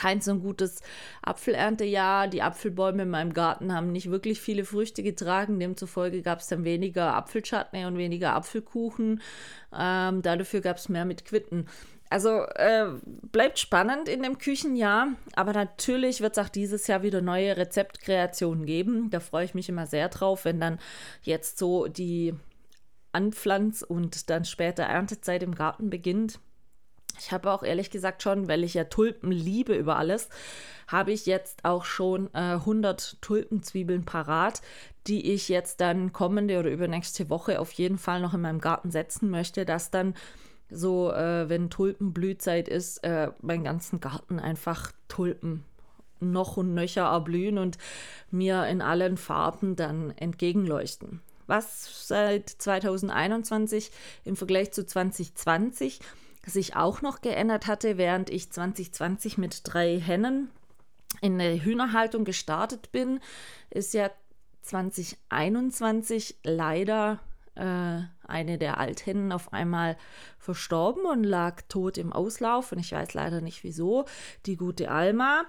kein 0.00 0.20
so 0.22 0.34
gutes 0.36 0.80
Apfelerntejahr. 1.22 2.26
Die 2.26 2.40
Apfelbäume 2.40 3.02
in 3.02 3.10
meinem 3.10 3.34
Garten 3.34 3.74
haben 3.74 3.92
nicht 3.92 4.10
wirklich 4.10 4.40
viele 4.40 4.64
Früchte 4.64 5.02
getragen. 5.02 5.60
Demzufolge 5.60 6.22
gab 6.22 6.40
es 6.40 6.46
dann 6.46 6.64
weniger 6.64 7.14
Apfelchutney 7.14 7.84
und 7.84 7.98
weniger 7.98 8.34
Apfelkuchen. 8.34 9.20
Ähm, 9.78 10.22
dafür 10.22 10.62
gab 10.62 10.78
es 10.78 10.88
mehr 10.88 11.04
mit 11.04 11.26
Quitten. 11.26 11.66
Also 12.10 12.42
äh, 12.56 12.86
bleibt 13.30 13.60
spannend 13.60 14.08
in 14.08 14.24
dem 14.24 14.38
Küchenjahr, 14.38 15.12
aber 15.36 15.52
natürlich 15.52 16.20
wird 16.20 16.36
es 16.36 16.44
auch 16.44 16.48
dieses 16.48 16.88
Jahr 16.88 17.04
wieder 17.04 17.22
neue 17.22 17.56
Rezeptkreationen 17.56 18.66
geben. 18.66 19.10
Da 19.10 19.20
freue 19.20 19.44
ich 19.44 19.54
mich 19.54 19.68
immer 19.68 19.86
sehr 19.86 20.08
drauf, 20.08 20.44
wenn 20.44 20.58
dann 20.58 20.80
jetzt 21.22 21.56
so 21.56 21.86
die 21.86 22.34
Anpflanz- 23.12 23.84
und 23.84 24.28
dann 24.28 24.44
später 24.44 24.82
Erntezeit 24.82 25.44
im 25.44 25.54
Garten 25.54 25.88
beginnt. 25.88 26.40
Ich 27.20 27.30
habe 27.30 27.52
auch 27.52 27.62
ehrlich 27.62 27.90
gesagt 27.90 28.24
schon, 28.24 28.48
weil 28.48 28.64
ich 28.64 28.74
ja 28.74 28.84
Tulpen 28.84 29.30
liebe 29.30 29.74
über 29.74 29.96
alles, 29.96 30.30
habe 30.88 31.12
ich 31.12 31.26
jetzt 31.26 31.64
auch 31.64 31.84
schon 31.84 32.26
äh, 32.34 32.54
100 32.54 33.22
Tulpenzwiebeln 33.22 34.04
parat, 34.04 34.62
die 35.06 35.32
ich 35.32 35.48
jetzt 35.48 35.80
dann 35.80 36.12
kommende 36.12 36.58
oder 36.58 36.70
übernächste 36.70 37.30
Woche 37.30 37.60
auf 37.60 37.70
jeden 37.72 37.98
Fall 37.98 38.20
noch 38.20 38.34
in 38.34 38.40
meinem 38.40 38.60
Garten 38.60 38.90
setzen 38.90 39.30
möchte, 39.30 39.64
dass 39.64 39.92
dann 39.92 40.14
so, 40.70 41.12
äh, 41.12 41.48
wenn 41.48 41.70
Tulpenblühzeit 41.70 42.68
ist, 42.68 42.98
äh, 42.98 43.30
meinen 43.40 43.64
ganzen 43.64 44.00
Garten 44.00 44.38
einfach 44.38 44.92
Tulpen 45.08 45.64
noch 46.20 46.56
und 46.56 46.74
nöcher 46.74 47.06
erblühen 47.06 47.58
und 47.58 47.78
mir 48.30 48.66
in 48.66 48.82
allen 48.82 49.16
Farben 49.16 49.76
dann 49.76 50.10
entgegenleuchten. 50.10 51.20
Was 51.46 52.06
seit 52.06 52.48
2021 52.48 53.90
im 54.24 54.36
Vergleich 54.36 54.72
zu 54.72 54.86
2020 54.86 56.00
sich 56.46 56.76
auch 56.76 57.02
noch 57.02 57.20
geändert 57.20 57.66
hatte, 57.66 57.98
während 57.98 58.30
ich 58.30 58.50
2020 58.50 59.36
mit 59.38 59.62
drei 59.64 59.98
Hennen 59.98 60.50
in 61.20 61.38
der 61.38 61.62
Hühnerhaltung 61.62 62.24
gestartet 62.24 62.92
bin, 62.92 63.20
ist 63.70 63.94
ja 63.94 64.10
2021 64.62 66.36
leider 66.44 67.18
äh, 67.54 68.00
eine 68.26 68.58
der 68.58 68.78
Althennen 68.78 69.32
auf 69.32 69.52
einmal 69.52 69.96
verstorben 70.38 71.04
und 71.04 71.24
lag 71.24 71.62
tot 71.68 71.98
im 71.98 72.12
Auslauf. 72.12 72.72
Und 72.72 72.78
ich 72.78 72.92
weiß 72.92 73.14
leider 73.14 73.40
nicht 73.40 73.64
wieso. 73.64 74.04
Die 74.46 74.56
gute 74.56 74.90
Alma. 74.90 75.44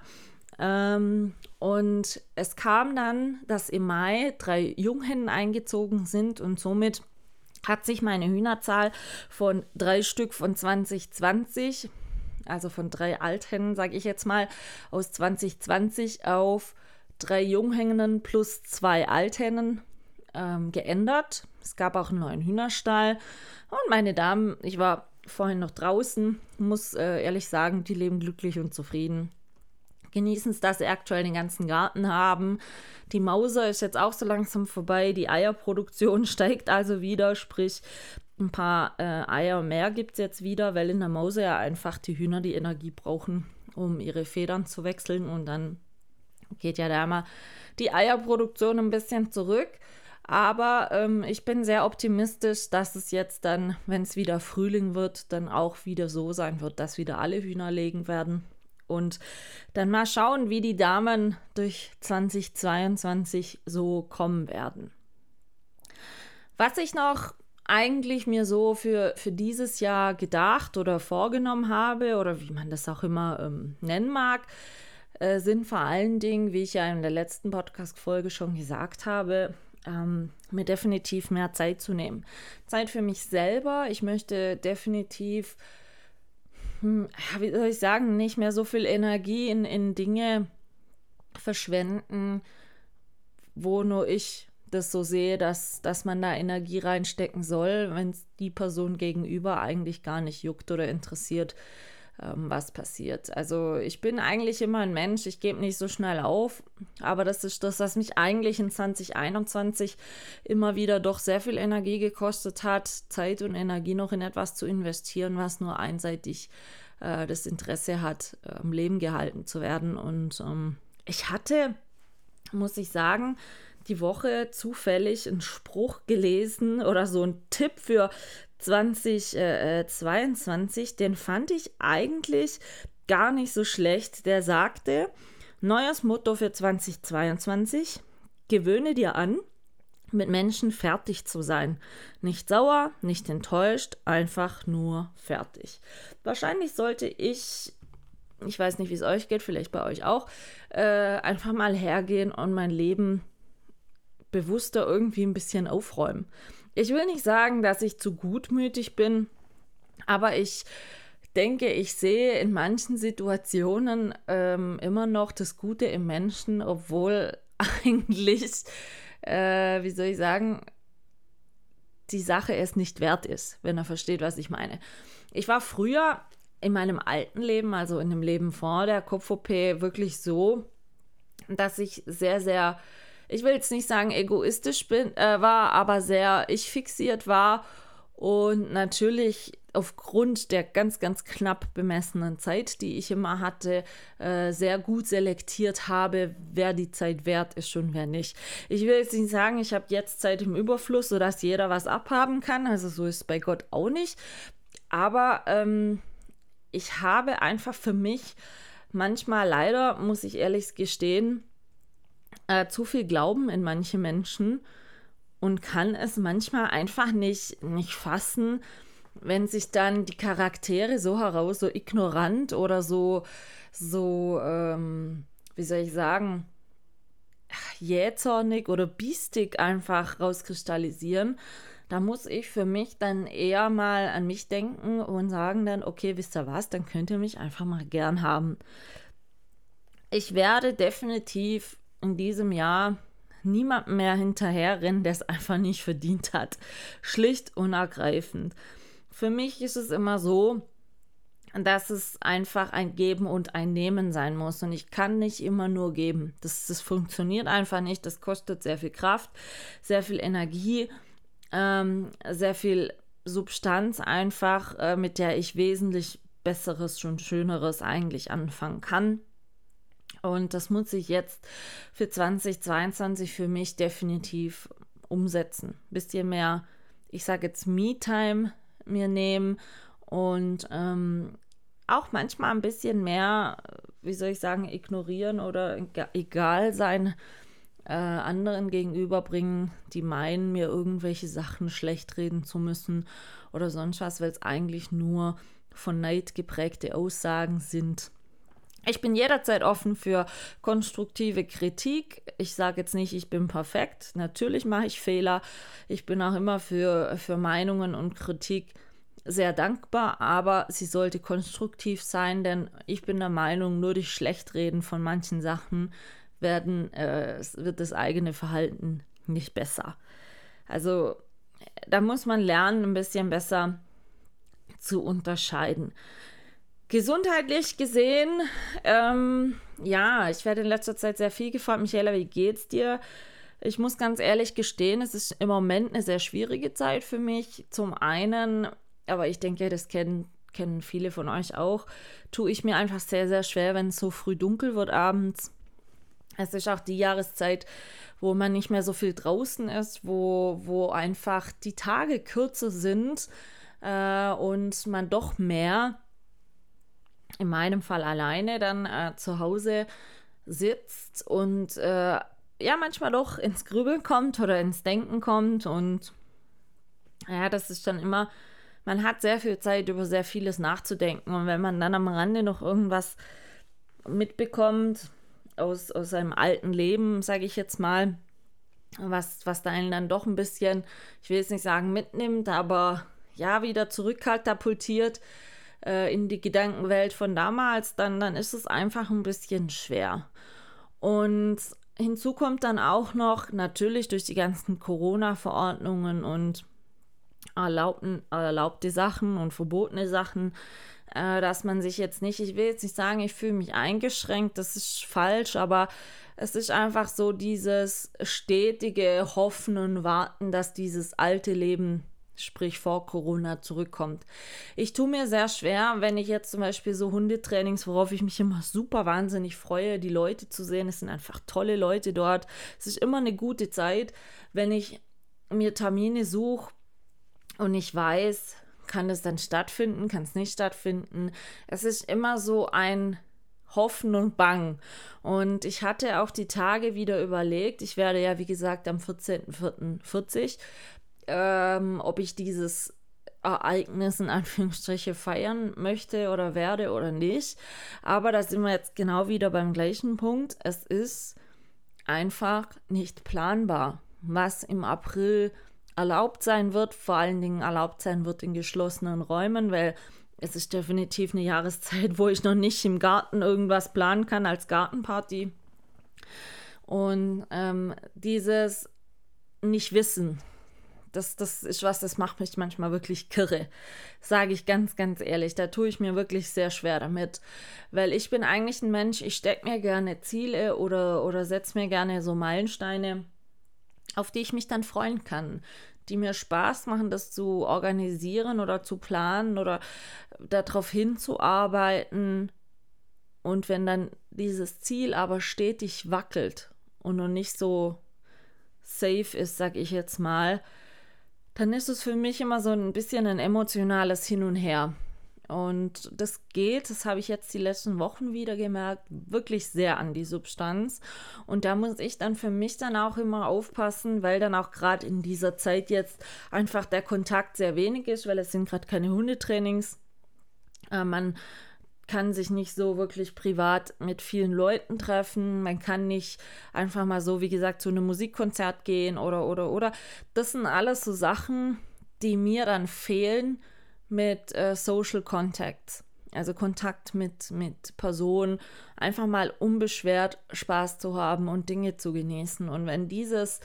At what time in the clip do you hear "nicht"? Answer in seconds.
88.16-88.38, 100.20-100.42, 105.60-105.78, 133.32-133.52, 142.20-142.48, 143.00-143.28, 148.78-148.90, 157.06-157.22, 172.76-173.00, 183.72-183.88, 198.06-198.36, 199.14-199.30, 203.88-204.18, 217.12-217.62, 217.62-217.94, 245.58-245.82, 255.18-255.42, 257.80-258.06, 302.94-303.12, 319.26-319.54, 348.52-348.68, 381.50-381.62, 402.22-402.40, 402.82-402.94, 430.34-430.52, 447.12-447.58, 452.88-453.24, 462.54-462.84, 497.28-497.58, 522.50-522.74, 526.08-526.38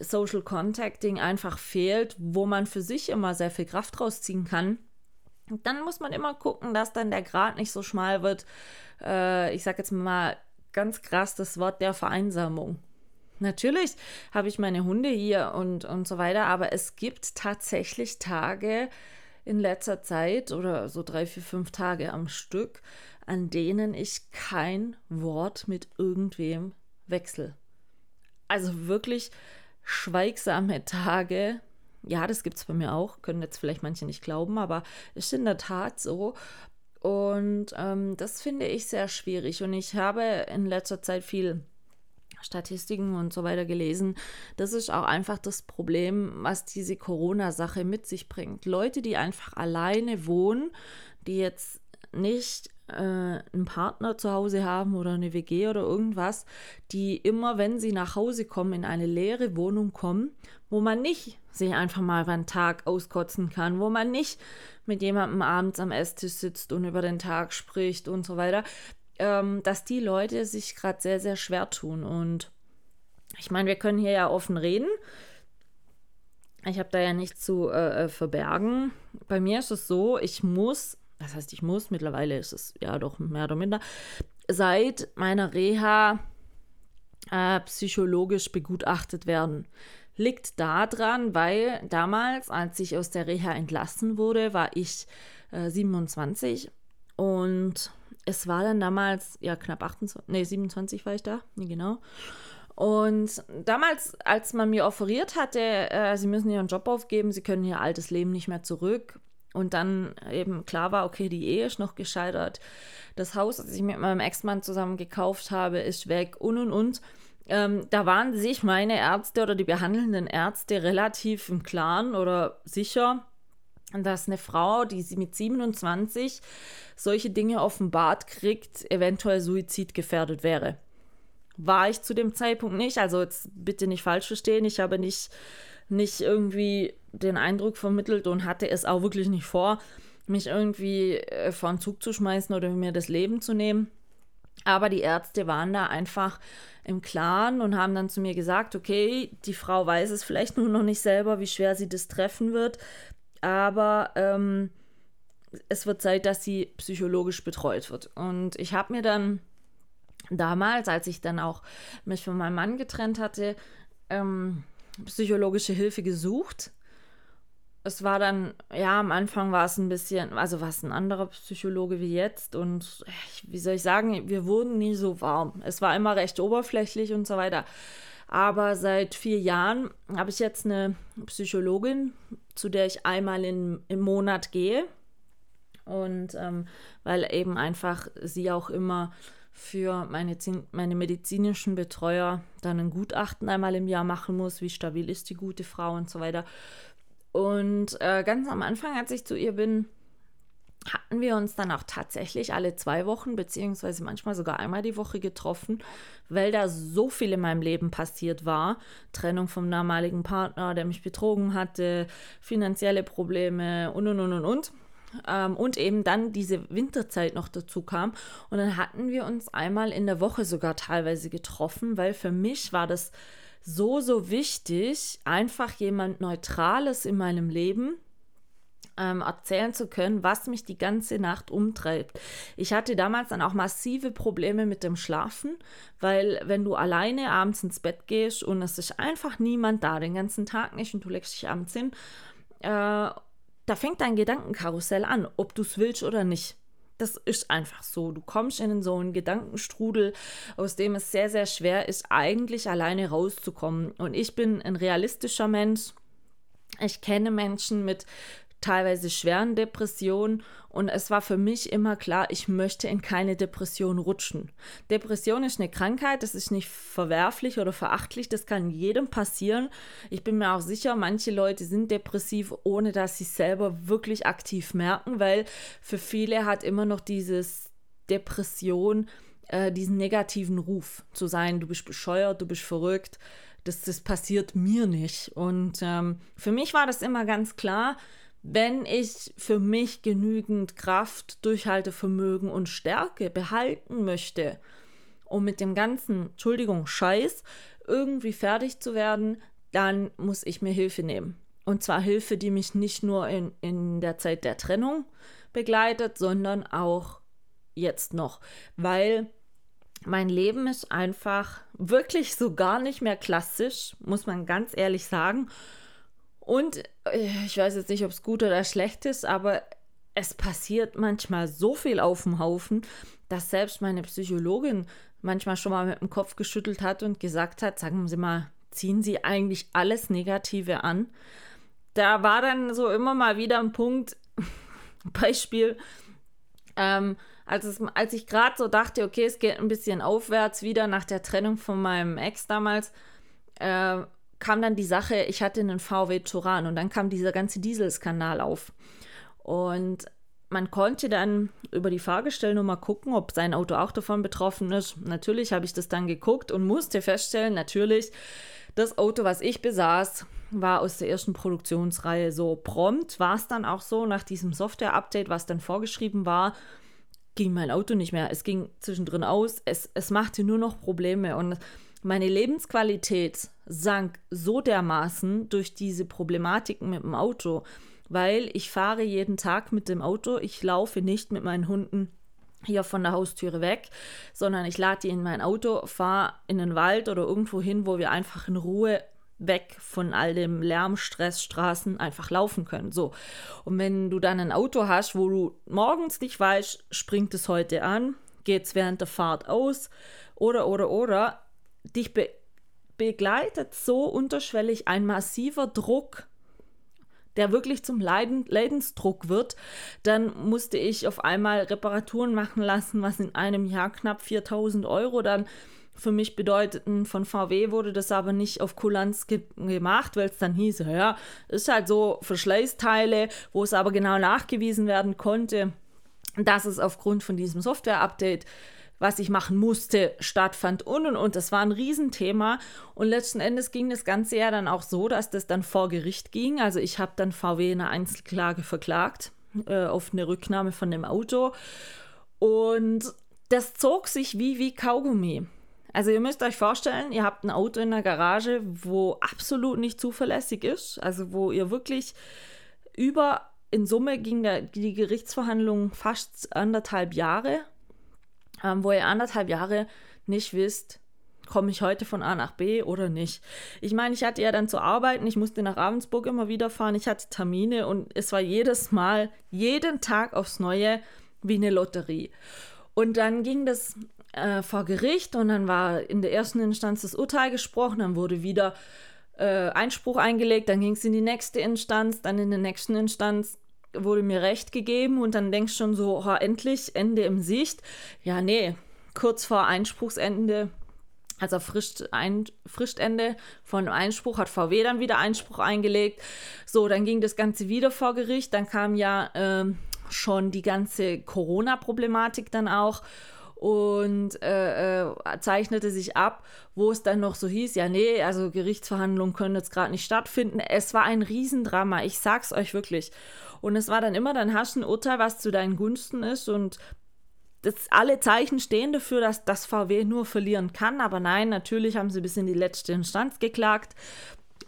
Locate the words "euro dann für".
414.84-416.12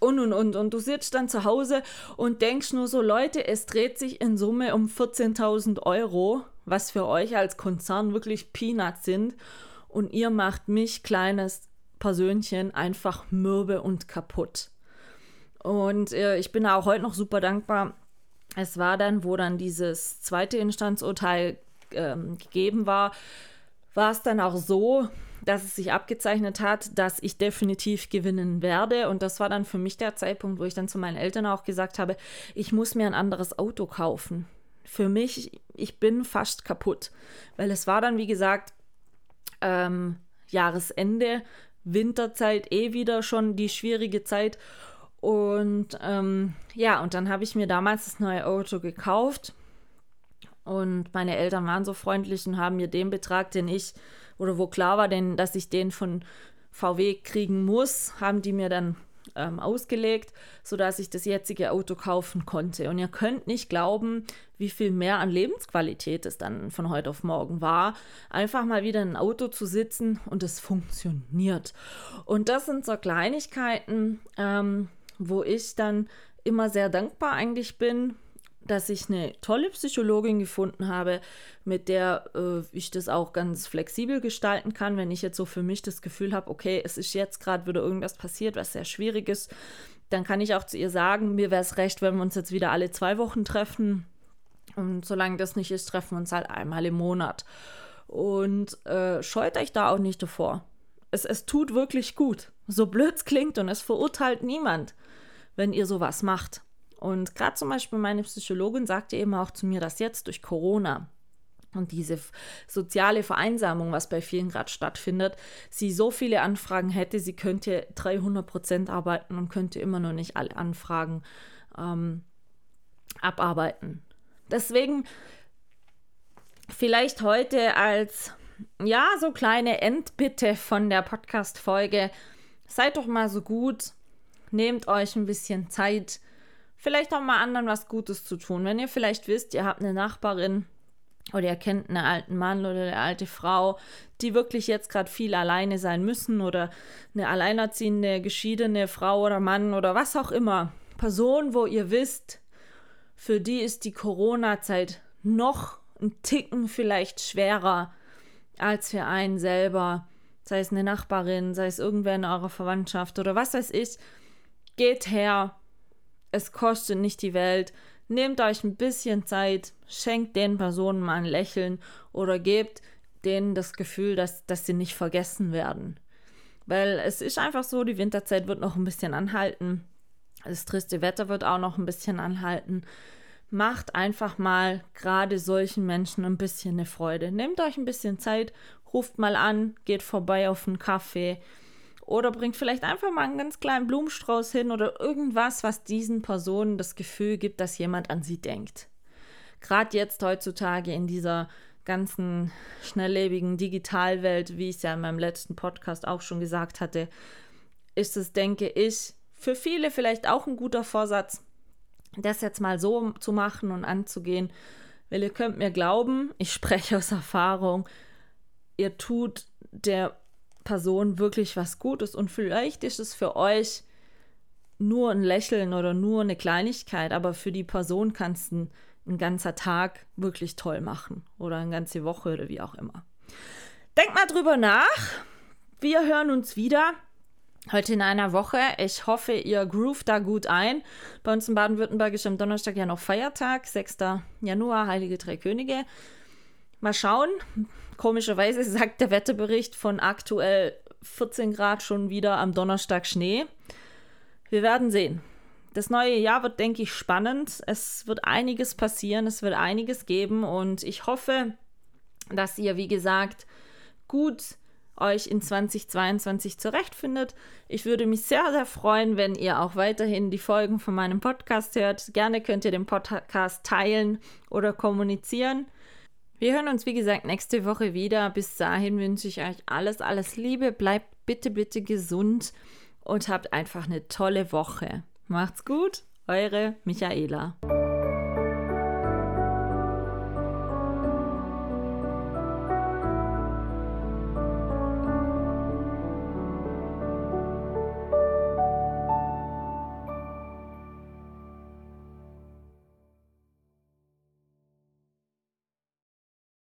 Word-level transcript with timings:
und 0.01 0.19
und 0.19 0.35
und. 0.35 0.55
Und 0.55 0.75
du 0.75 0.81
sitzt 0.81 1.15
dann 1.15 1.31
zu 1.31 1.45
Hause 1.45 1.83
und 2.19 2.43
denkst 2.43 2.75
nur 2.75 2.89
so, 2.89 3.01
Leute, 3.01 3.49
es 3.49 3.65
dreht 3.65 3.99
sich 3.99 4.21
in 4.21 4.37
Summe 4.37 4.75
um 4.75 4.89
14.000 4.89 5.81
Euro 5.81 6.45
was 6.65 6.91
für 6.91 7.07
euch 7.07 7.37
als 7.37 7.57
Konzern 7.57 8.13
wirklich 8.13 8.53
Peanuts 8.53 9.05
sind 9.05 9.35
und 9.89 10.13
ihr 10.13 10.31
macht 10.31 10.69
mich, 10.69 11.03
kleines 11.03 11.69
Persönchen, 11.99 12.75
einfach 12.75 13.27
mürbe 13.31 13.83
und 13.83 14.09
kaputt. 14.09 14.71
Und 15.63 16.13
äh, 16.13 16.39
ich 16.39 16.51
bin 16.51 16.67
auch 16.67 16.87
heute 16.87 17.03
noch 17.03 17.15
super 17.15 17.41
dankbar. 17.41 17.95
Es 18.57 18.79
war 18.79 18.99
dann, 18.99 19.23
wo 19.23 19.37
dann 19.37 19.59
dieses 19.59 20.21
zweite 20.21 20.59
Instanzurteil 20.59 21.59
ähm, 21.93 22.39
gegeben 22.39 22.87
war, 22.87 23.13
war 23.95 24.11
es 24.11 24.23
dann 24.23 24.41
auch 24.41 24.57
so, 24.57 25.09
dass 25.45 25.65
es 25.65 25.77
sich 25.77 25.93
abgezeichnet 25.93 26.61
hat, 26.61 26.99
dass 26.99 27.23
ich 27.23 27.37
definitiv 27.37 28.09
gewinnen 28.11 28.63
werde. 28.63 29.09
Und 29.09 29.23
das 29.23 29.41
war 29.41 29.49
dann 29.49 29.65
für 29.65 29.79
mich 29.79 29.97
der 29.97 30.17
Zeitpunkt, 30.17 30.59
wo 30.59 30.65
ich 30.65 30.75
dann 30.75 30.89
zu 30.89 30.99
meinen 30.99 31.17
Eltern 31.17 31.47
auch 31.47 31.65
gesagt 31.65 31.99
habe, 31.99 32.17
ich 32.55 32.73
muss 32.73 32.95
mir 32.95 33.07
ein 33.07 33.15
anderes 33.15 33.59
Auto 33.59 33.87
kaufen 33.87 34.47
für 34.85 35.09
mich, 35.09 35.61
ich 35.75 35.99
bin 35.99 36.25
fast 36.25 36.65
kaputt. 36.65 37.11
Weil 37.57 37.71
es 37.71 37.87
war 37.87 38.01
dann, 38.01 38.17
wie 38.17 38.27
gesagt, 38.27 38.73
ähm, 39.61 40.17
Jahresende, 40.49 41.43
Winterzeit, 41.85 42.73
eh 42.73 42.93
wieder 42.93 43.23
schon 43.23 43.57
die 43.57 43.69
schwierige 43.69 44.25
Zeit. 44.25 44.59
Und 45.21 45.99
ähm, 46.03 46.55
ja, 46.75 47.03
und 47.03 47.15
dann 47.15 47.29
habe 47.29 47.45
ich 47.45 47.55
mir 47.55 47.67
damals 47.67 48.07
das 48.07 48.21
neue 48.21 48.47
Auto 48.47 48.81
gekauft. 48.81 49.55
Und 50.65 51.13
meine 51.13 51.37
Eltern 51.37 51.67
waren 51.67 51.85
so 51.85 51.93
freundlich 51.93 52.47
und 52.47 52.57
haben 52.57 52.77
mir 52.77 52.89
den 52.89 53.11
Betrag, 53.11 53.51
den 53.51 53.69
ich, 53.69 53.95
oder 54.39 54.59
wo 54.59 54.67
klar 54.67 54.99
war, 54.99 55.09
denn, 55.09 55.37
dass 55.37 55.55
ich 55.55 55.69
den 55.69 55.91
von 55.91 56.25
VW 56.71 57.15
kriegen 57.15 57.65
muss, 57.65 58.21
haben 58.21 58.43
die 58.43 58.53
mir 58.53 58.69
dann 58.69 58.97
ähm, 59.37 59.61
ausgelegt, 59.61 60.33
sodass 60.63 60.99
ich 60.99 61.11
das 61.11 61.25
jetzige 61.25 61.73
Auto 61.73 61.95
kaufen 61.95 62.47
konnte. 62.47 62.89
Und 62.91 62.99
ihr 62.99 63.09
könnt 63.09 63.47
nicht 63.47 63.69
glauben, 63.69 64.27
wie 64.59 64.71
viel 64.71 64.91
mehr 64.91 65.19
an 65.19 65.31
Lebensqualität 65.31 66.27
es 66.27 66.39
dann 66.39 66.71
von 66.71 66.89
heute 66.89 67.11
auf 67.11 67.25
morgen 67.25 67.61
war, 67.61 67.95
einfach 68.31 68.65
mal 68.65 68.83
wieder 68.83 69.03
in 69.03 69.11
ein 69.11 69.17
Auto 69.17 69.49
zu 69.49 69.67
sitzen 69.67 70.21
und 70.27 70.43
es 70.43 70.61
funktioniert. 70.61 71.75
Und 72.25 72.49
das 72.49 72.67
sind 72.67 72.85
so 72.85 72.97
Kleinigkeiten, 72.97 74.21
ähm, 74.37 74.89
wo 75.19 75.43
ich 75.43 75.75
dann 75.75 76.09
immer 76.45 76.71
sehr 76.71 76.89
dankbar 76.89 77.33
eigentlich 77.33 77.79
bin, 77.79 78.17
dass 78.67 78.89
ich 78.89 79.09
eine 79.09 79.33
tolle 79.41 79.71
Psychologin 79.71 80.39
gefunden 80.39 80.89
habe, 80.89 81.21
mit 81.65 81.89
der 81.89 82.31
äh, 82.35 82.63
ich 82.73 82.91
das 82.91 83.09
auch 83.09 83.33
ganz 83.33 83.67
flexibel 83.67 84.21
gestalten 84.21 84.73
kann, 84.75 84.97
wenn 84.97 85.11
ich 85.11 85.23
jetzt 85.23 85.37
so 85.37 85.45
für 85.45 85.63
mich 85.63 85.83
das 85.83 86.03
Gefühl 86.03 86.33
habe, 86.33 86.51
okay, 86.51 86.81
es 86.85 86.99
ist 86.99 87.13
jetzt 87.15 87.41
gerade 87.41 87.67
wieder 87.67 87.81
irgendwas 87.81 88.15
passiert, 88.15 88.57
was 88.57 88.73
sehr 88.73 88.85
schwierig 88.85 89.29
ist, 89.29 89.53
dann 90.11 90.25
kann 90.25 90.41
ich 90.41 90.55
auch 90.55 90.65
zu 90.65 90.77
ihr 90.77 90.91
sagen, 90.91 91.35
mir 91.35 91.51
wäre 91.51 91.63
es 91.63 91.77
recht, 91.77 92.03
wenn 92.03 92.17
wir 92.17 92.23
uns 92.23 92.35
jetzt 92.35 92.53
wieder 92.53 92.71
alle 92.71 92.91
zwei 92.91 93.19
Wochen 93.19 93.45
treffen. 93.45 94.07
Und 94.77 95.05
solange 95.05 95.37
das 95.37 95.57
nicht 95.57 95.71
ist, 95.71 95.87
treffen 95.87 96.17
wir 96.17 96.19
uns 96.21 96.33
halt 96.33 96.51
einmal 96.51 96.85
im 96.87 96.95
Monat. 96.95 97.45
Und 98.07 98.85
äh, 98.87 99.23
scheut 99.23 99.57
euch 99.57 99.73
da 99.73 99.91
auch 99.91 99.99
nicht 99.99 100.23
davor. 100.23 100.65
Es, 101.11 101.25
es 101.25 101.47
tut 101.47 101.75
wirklich 101.75 102.15
gut. 102.15 102.53
So 102.69 102.87
blöd 102.87 103.15
es 103.17 103.25
klingt 103.25 103.59
und 103.59 103.69
es 103.69 103.81
verurteilt 103.81 104.43
niemand, 104.43 104.95
wenn 105.57 105.73
ihr 105.73 105.87
sowas 105.87 106.23
macht. 106.23 106.63
Und 107.03 107.35
gerade 107.35 107.57
zum 107.57 107.69
Beispiel 107.69 107.99
meine 107.99 108.23
Psychologin 108.23 108.87
sagte 108.87 109.17
eben 109.17 109.35
auch 109.35 109.51
zu 109.51 109.67
mir, 109.67 109.81
dass 109.81 109.99
jetzt 109.99 110.29
durch 110.29 110.41
Corona 110.41 111.09
und 111.75 111.91
diese 111.91 112.21
soziale 112.69 113.25
Vereinsamung, 113.25 113.91
was 113.91 114.09
bei 114.09 114.21
vielen 114.21 114.51
gerade 114.51 114.71
stattfindet, 114.71 115.37
sie 115.69 115.93
so 115.93 116.13
viele 116.13 116.43
Anfragen 116.43 116.91
hätte, 116.91 117.19
sie 117.19 117.35
könnte 117.35 117.89
300 117.97 118.47
Prozent 118.47 118.89
arbeiten 118.89 119.37
und 119.37 119.49
könnte 119.49 119.81
immer 119.81 119.99
noch 119.99 120.13
nicht 120.13 120.37
alle 120.37 120.55
Anfragen 120.57 121.25
ähm, 121.77 122.23
abarbeiten. 123.21 124.05
Deswegen 124.49 125.03
vielleicht 126.69 127.23
heute 127.23 127.75
als, 127.75 128.33
ja, 128.81 129.09
so 129.19 129.33
kleine 129.33 129.83
Endbitte 129.83 130.55
von 130.55 130.89
der 130.89 131.03
Podcast-Folge, 131.03 132.13
seid 132.69 132.97
doch 132.97 133.07
mal 133.07 133.29
so 133.29 133.43
gut, 133.43 133.91
nehmt 134.53 134.87
euch 134.87 135.17
ein 135.17 135.27
bisschen 135.27 135.69
Zeit, 135.69 136.21
vielleicht 136.83 137.15
auch 137.15 137.21
mal 137.21 137.41
anderen 137.41 137.69
was 137.69 137.87
Gutes 137.87 138.25
zu 138.25 138.37
tun. 138.37 138.65
Wenn 138.65 138.81
ihr 138.81 138.89
vielleicht 138.89 139.29
wisst, 139.29 139.55
ihr 139.55 139.65
habt 139.65 139.81
eine 139.81 139.95
Nachbarin 139.95 140.67
oder 141.33 141.47
ihr 141.47 141.57
kennt 141.57 141.89
einen 141.89 141.99
alten 141.99 142.37
Mann 142.37 142.67
oder 142.67 142.83
eine 142.83 142.97
alte 142.97 143.27
Frau, 143.27 143.79
die 144.21 144.35
wirklich 144.35 144.67
jetzt 144.67 144.91
gerade 144.91 145.09
viel 145.09 145.35
alleine 145.35 145.79
sein 145.79 146.05
müssen 146.05 146.41
oder 146.41 146.71
eine 147.15 147.29
alleinerziehende, 147.29 148.21
geschiedene 148.21 148.89
Frau 148.89 149.25
oder 149.25 149.39
Mann 149.39 149.75
oder 149.75 149.95
was 149.95 150.17
auch 150.17 150.33
immer. 150.33 150.73
Person, 150.99 151.55
wo 151.55 151.67
ihr 151.67 151.93
wisst, 151.93 152.41
für 153.15 153.41
die 153.41 153.61
ist 153.61 153.85
die 153.85 153.93
Corona-Zeit 153.93 155.01
noch 155.23 155.79
ein 156.01 156.21
Ticken 156.23 156.67
vielleicht 156.67 157.21
schwerer 157.21 157.95
als 158.59 158.91
für 158.91 159.05
einen 159.05 159.39
selber. 159.39 160.09
Sei 160.43 160.59
es 160.59 160.73
eine 160.73 160.83
Nachbarin, 160.83 161.55
sei 161.55 161.67
es 161.67 161.79
irgendwer 161.79 162.17
in 162.17 162.25
eurer 162.25 162.49
Verwandtschaft 162.49 163.21
oder 163.21 163.37
was 163.37 163.55
weiß 163.55 163.71
ich. 163.71 163.99
Geht 164.77 165.09
her, 165.09 165.55
es 166.33 166.51
kostet 166.51 166.99
nicht 166.99 167.23
die 167.23 167.35
Welt. 167.35 167.73
Nehmt 168.09 168.41
euch 168.41 168.65
ein 168.65 168.77
bisschen 168.77 169.27
Zeit, 169.27 169.73
schenkt 169.87 170.35
den 170.35 170.59
Personen 170.59 171.01
mal 171.01 171.15
ein 171.15 171.25
Lächeln 171.25 171.79
oder 172.13 172.39
gebt 172.39 172.83
denen 173.25 173.55
das 173.55 173.75
Gefühl, 173.75 174.17
dass, 174.17 174.45
dass 174.47 174.67
sie 174.67 174.73
nicht 174.73 174.95
vergessen 174.95 175.53
werden. 175.53 176.01
Weil 176.67 177.01
es 177.05 177.21
ist 177.21 177.39
einfach 177.39 177.65
so, 177.65 177.85
die 177.85 177.99
Winterzeit 177.99 178.47
wird 178.49 178.61
noch 178.61 178.77
ein 178.77 178.85
bisschen 178.85 179.15
anhalten. 179.15 179.85
Das 180.45 180.65
triste 180.65 181.01
Wetter 181.01 181.29
wird 181.29 181.45
auch 181.45 181.59
noch 181.59 181.79
ein 181.79 181.87
bisschen 181.87 182.19
anhalten. 182.19 182.83
Macht 183.51 183.95
einfach 183.95 184.39
mal 184.39 184.83
gerade 184.95 185.39
solchen 185.39 185.87
Menschen 185.87 186.25
ein 186.25 186.39
bisschen 186.39 186.73
eine 186.73 186.87
Freude. 186.87 187.31
Nehmt 187.31 187.61
euch 187.61 187.77
ein 187.77 187.85
bisschen 187.85 188.19
Zeit, 188.19 188.53
ruft 188.93 189.19
mal 189.19 189.37
an, 189.37 189.75
geht 189.85 190.03
vorbei 190.03 190.49
auf 190.49 190.67
einen 190.67 190.79
Kaffee 190.79 191.39
oder 192.13 192.31
bringt 192.31 192.57
vielleicht 192.57 192.85
einfach 192.85 193.11
mal 193.11 193.25
einen 193.25 193.39
ganz 193.39 193.59
kleinen 193.59 193.87
Blumenstrauß 193.87 194.53
hin 194.53 194.71
oder 194.71 195.01
irgendwas, 195.01 195.65
was 195.65 195.83
diesen 195.83 196.21
Personen 196.21 196.77
das 196.77 196.95
Gefühl 196.95 197.39
gibt, 197.39 197.59
dass 197.59 197.79
jemand 197.79 198.11
an 198.11 198.23
sie 198.23 198.37
denkt. 198.37 198.91
Gerade 199.63 199.97
jetzt 199.97 200.23
heutzutage 200.23 200.93
in 200.93 201.07
dieser 201.07 201.49
ganzen 201.87 202.53
schnelllebigen 202.83 203.57
Digitalwelt, 203.57 204.59
wie 204.59 204.69
ich 204.69 204.77
es 204.77 204.83
ja 204.83 204.93
in 204.93 205.01
meinem 205.01 205.19
letzten 205.19 205.57
Podcast 205.57 206.07
auch 206.07 206.21
schon 206.21 206.39
gesagt 206.39 206.83
hatte, 206.83 207.09
ist 207.95 208.19
es, 208.19 208.35
denke 208.35 208.69
ich, 208.69 209.15
für 209.33 209.55
viele 209.55 209.91
vielleicht 209.91 210.29
auch 210.29 210.47
ein 210.47 210.57
guter 210.57 210.85
Vorsatz, 210.85 211.43
das 212.19 212.43
jetzt 212.43 212.61
mal 212.61 212.79
so 212.79 213.13
zu 213.13 213.33
machen 213.33 213.71
und 213.71 213.87
anzugehen. 213.87 214.53
Weil 215.09 215.23
ihr 215.23 215.31
könnt 215.31 215.57
mir 215.57 215.71
glauben, 215.71 216.35
ich 216.37 216.53
spreche 216.53 216.99
aus 216.99 217.11
Erfahrung, 217.11 217.89
ihr 218.77 218.99
tut 218.99 219.47
der 219.71 220.22
Person 220.65 221.19
wirklich 221.19 221.57
was 221.57 221.79
Gutes 221.79 222.15
und 222.15 222.31
vielleicht 222.31 222.85
ist 222.85 223.01
es 223.01 223.15
für 223.15 223.37
euch 223.37 223.85
nur 224.79 225.11
ein 225.11 225.23
Lächeln 225.23 225.73
oder 225.73 225.95
nur 225.95 226.23
eine 226.23 226.37
Kleinigkeit, 226.37 227.13
aber 227.13 227.35
für 227.35 227.53
die 227.53 227.65
Person 227.65 228.13
kannst 228.13 228.53
du 228.53 228.57
ein, 228.57 228.71
ein 229.07 229.19
ganzer 229.19 229.55
Tag 229.55 230.07
wirklich 230.17 230.57
toll 230.57 230.81
machen 230.81 231.25
oder 231.39 231.57
eine 231.57 231.71
ganze 231.71 232.05
Woche 232.05 232.35
oder 232.35 232.49
wie 232.49 232.61
auch 232.61 232.75
immer. 232.75 233.05
Denkt 233.97 234.15
mal 234.15 234.27
drüber 234.27 234.57
nach. 234.57 234.87
Wir 235.81 236.07
hören 236.07 236.31
uns 236.31 236.57
wieder 236.57 236.93
heute 237.71 237.93
in 237.93 238.03
einer 238.03 238.33
Woche. 238.33 238.59
Ich 238.79 239.07
hoffe, 239.07 239.33
ihr 239.33 239.65
groovt 239.67 240.09
da 240.09 240.19
gut 240.19 240.47
ein. 240.47 240.83
Bei 241.23 241.33
uns 241.33 241.49
in 241.49 241.55
Baden-Württemberg 241.55 242.15
ist 242.15 242.27
am 242.27 242.39
Donnerstag 242.39 242.77
ja 242.77 242.87
noch 242.87 242.99
Feiertag, 242.99 243.67
6. 243.67 243.99
Januar, 244.41 244.87
Heilige 244.87 245.19
Drei 245.19 245.37
Könige. 245.37 245.85
Mal 246.83 246.93
schauen. 246.93 247.29
Komischerweise 247.97 248.65
sagt 248.65 249.01
der 249.01 249.11
Wetterbericht 249.11 249.77
von 249.77 250.01
aktuell 250.01 250.77
14 251.03 251.53
Grad 251.53 251.83
schon 251.83 252.11
wieder 252.11 252.39
am 252.39 252.55
Donnerstag 252.55 253.07
Schnee. 253.07 253.45
Wir 254.51 254.63
werden 254.63 254.91
sehen. 254.91 255.21
Das 255.75 255.91
neue 255.91 256.17
Jahr 256.17 256.43
wird, 256.43 256.59
denke 256.59 256.83
ich, 256.83 256.93
spannend. 256.93 257.63
Es 257.69 258.09
wird 258.09 258.25
einiges 258.25 258.75
passieren, 258.75 259.29
es 259.29 259.43
wird 259.43 259.55
einiges 259.55 260.07
geben 260.07 260.43
und 260.43 260.83
ich 260.83 261.07
hoffe, 261.07 261.53
dass 262.31 262.59
ihr, 262.59 262.77
wie 262.77 262.89
gesagt, 262.89 263.47
gut 264.09 264.43
euch 264.97 265.29
in 265.29 265.41
2022 265.41 266.59
zurechtfindet. 266.59 267.37
Ich 267.69 267.85
würde 267.85 268.07
mich 268.07 268.23
sehr, 268.23 268.51
sehr 268.51 268.67
freuen, 268.67 269.17
wenn 269.17 269.37
ihr 269.37 269.61
auch 269.61 269.77
weiterhin 269.77 270.31
die 270.33 270.39
Folgen 270.39 270.81
von 270.81 270.95
meinem 270.95 271.21
Podcast 271.21 271.77
hört. 271.77 272.13
Gerne 272.13 272.41
könnt 272.41 272.65
ihr 272.65 272.73
den 272.73 272.87
Podcast 272.87 273.65
teilen 273.65 274.19
oder 274.51 274.73
kommunizieren. 274.73 275.67
Wir 276.43 276.55
hören 276.55 276.67
uns, 276.67 276.87
wie 276.87 276.95
gesagt, 276.95 277.25
nächste 277.25 277.65
Woche 277.65 277.95
wieder. 277.95 278.29
Bis 278.29 278.57
dahin 278.57 278.99
wünsche 278.99 279.29
ich 279.29 279.41
euch 279.41 279.59
alles, 279.65 280.01
alles 280.01 280.37
Liebe. 280.37 280.73
Bleibt 280.73 281.07
bitte, 281.25 281.53
bitte 281.53 281.83
gesund 281.83 282.53
und 283.05 283.29
habt 283.29 283.53
einfach 283.53 283.87
eine 283.87 284.09
tolle 284.09 284.51
Woche. 284.51 285.05
Macht's 285.29 285.65
gut, 285.65 286.03
eure 286.27 286.75
Michaela. 286.83 287.57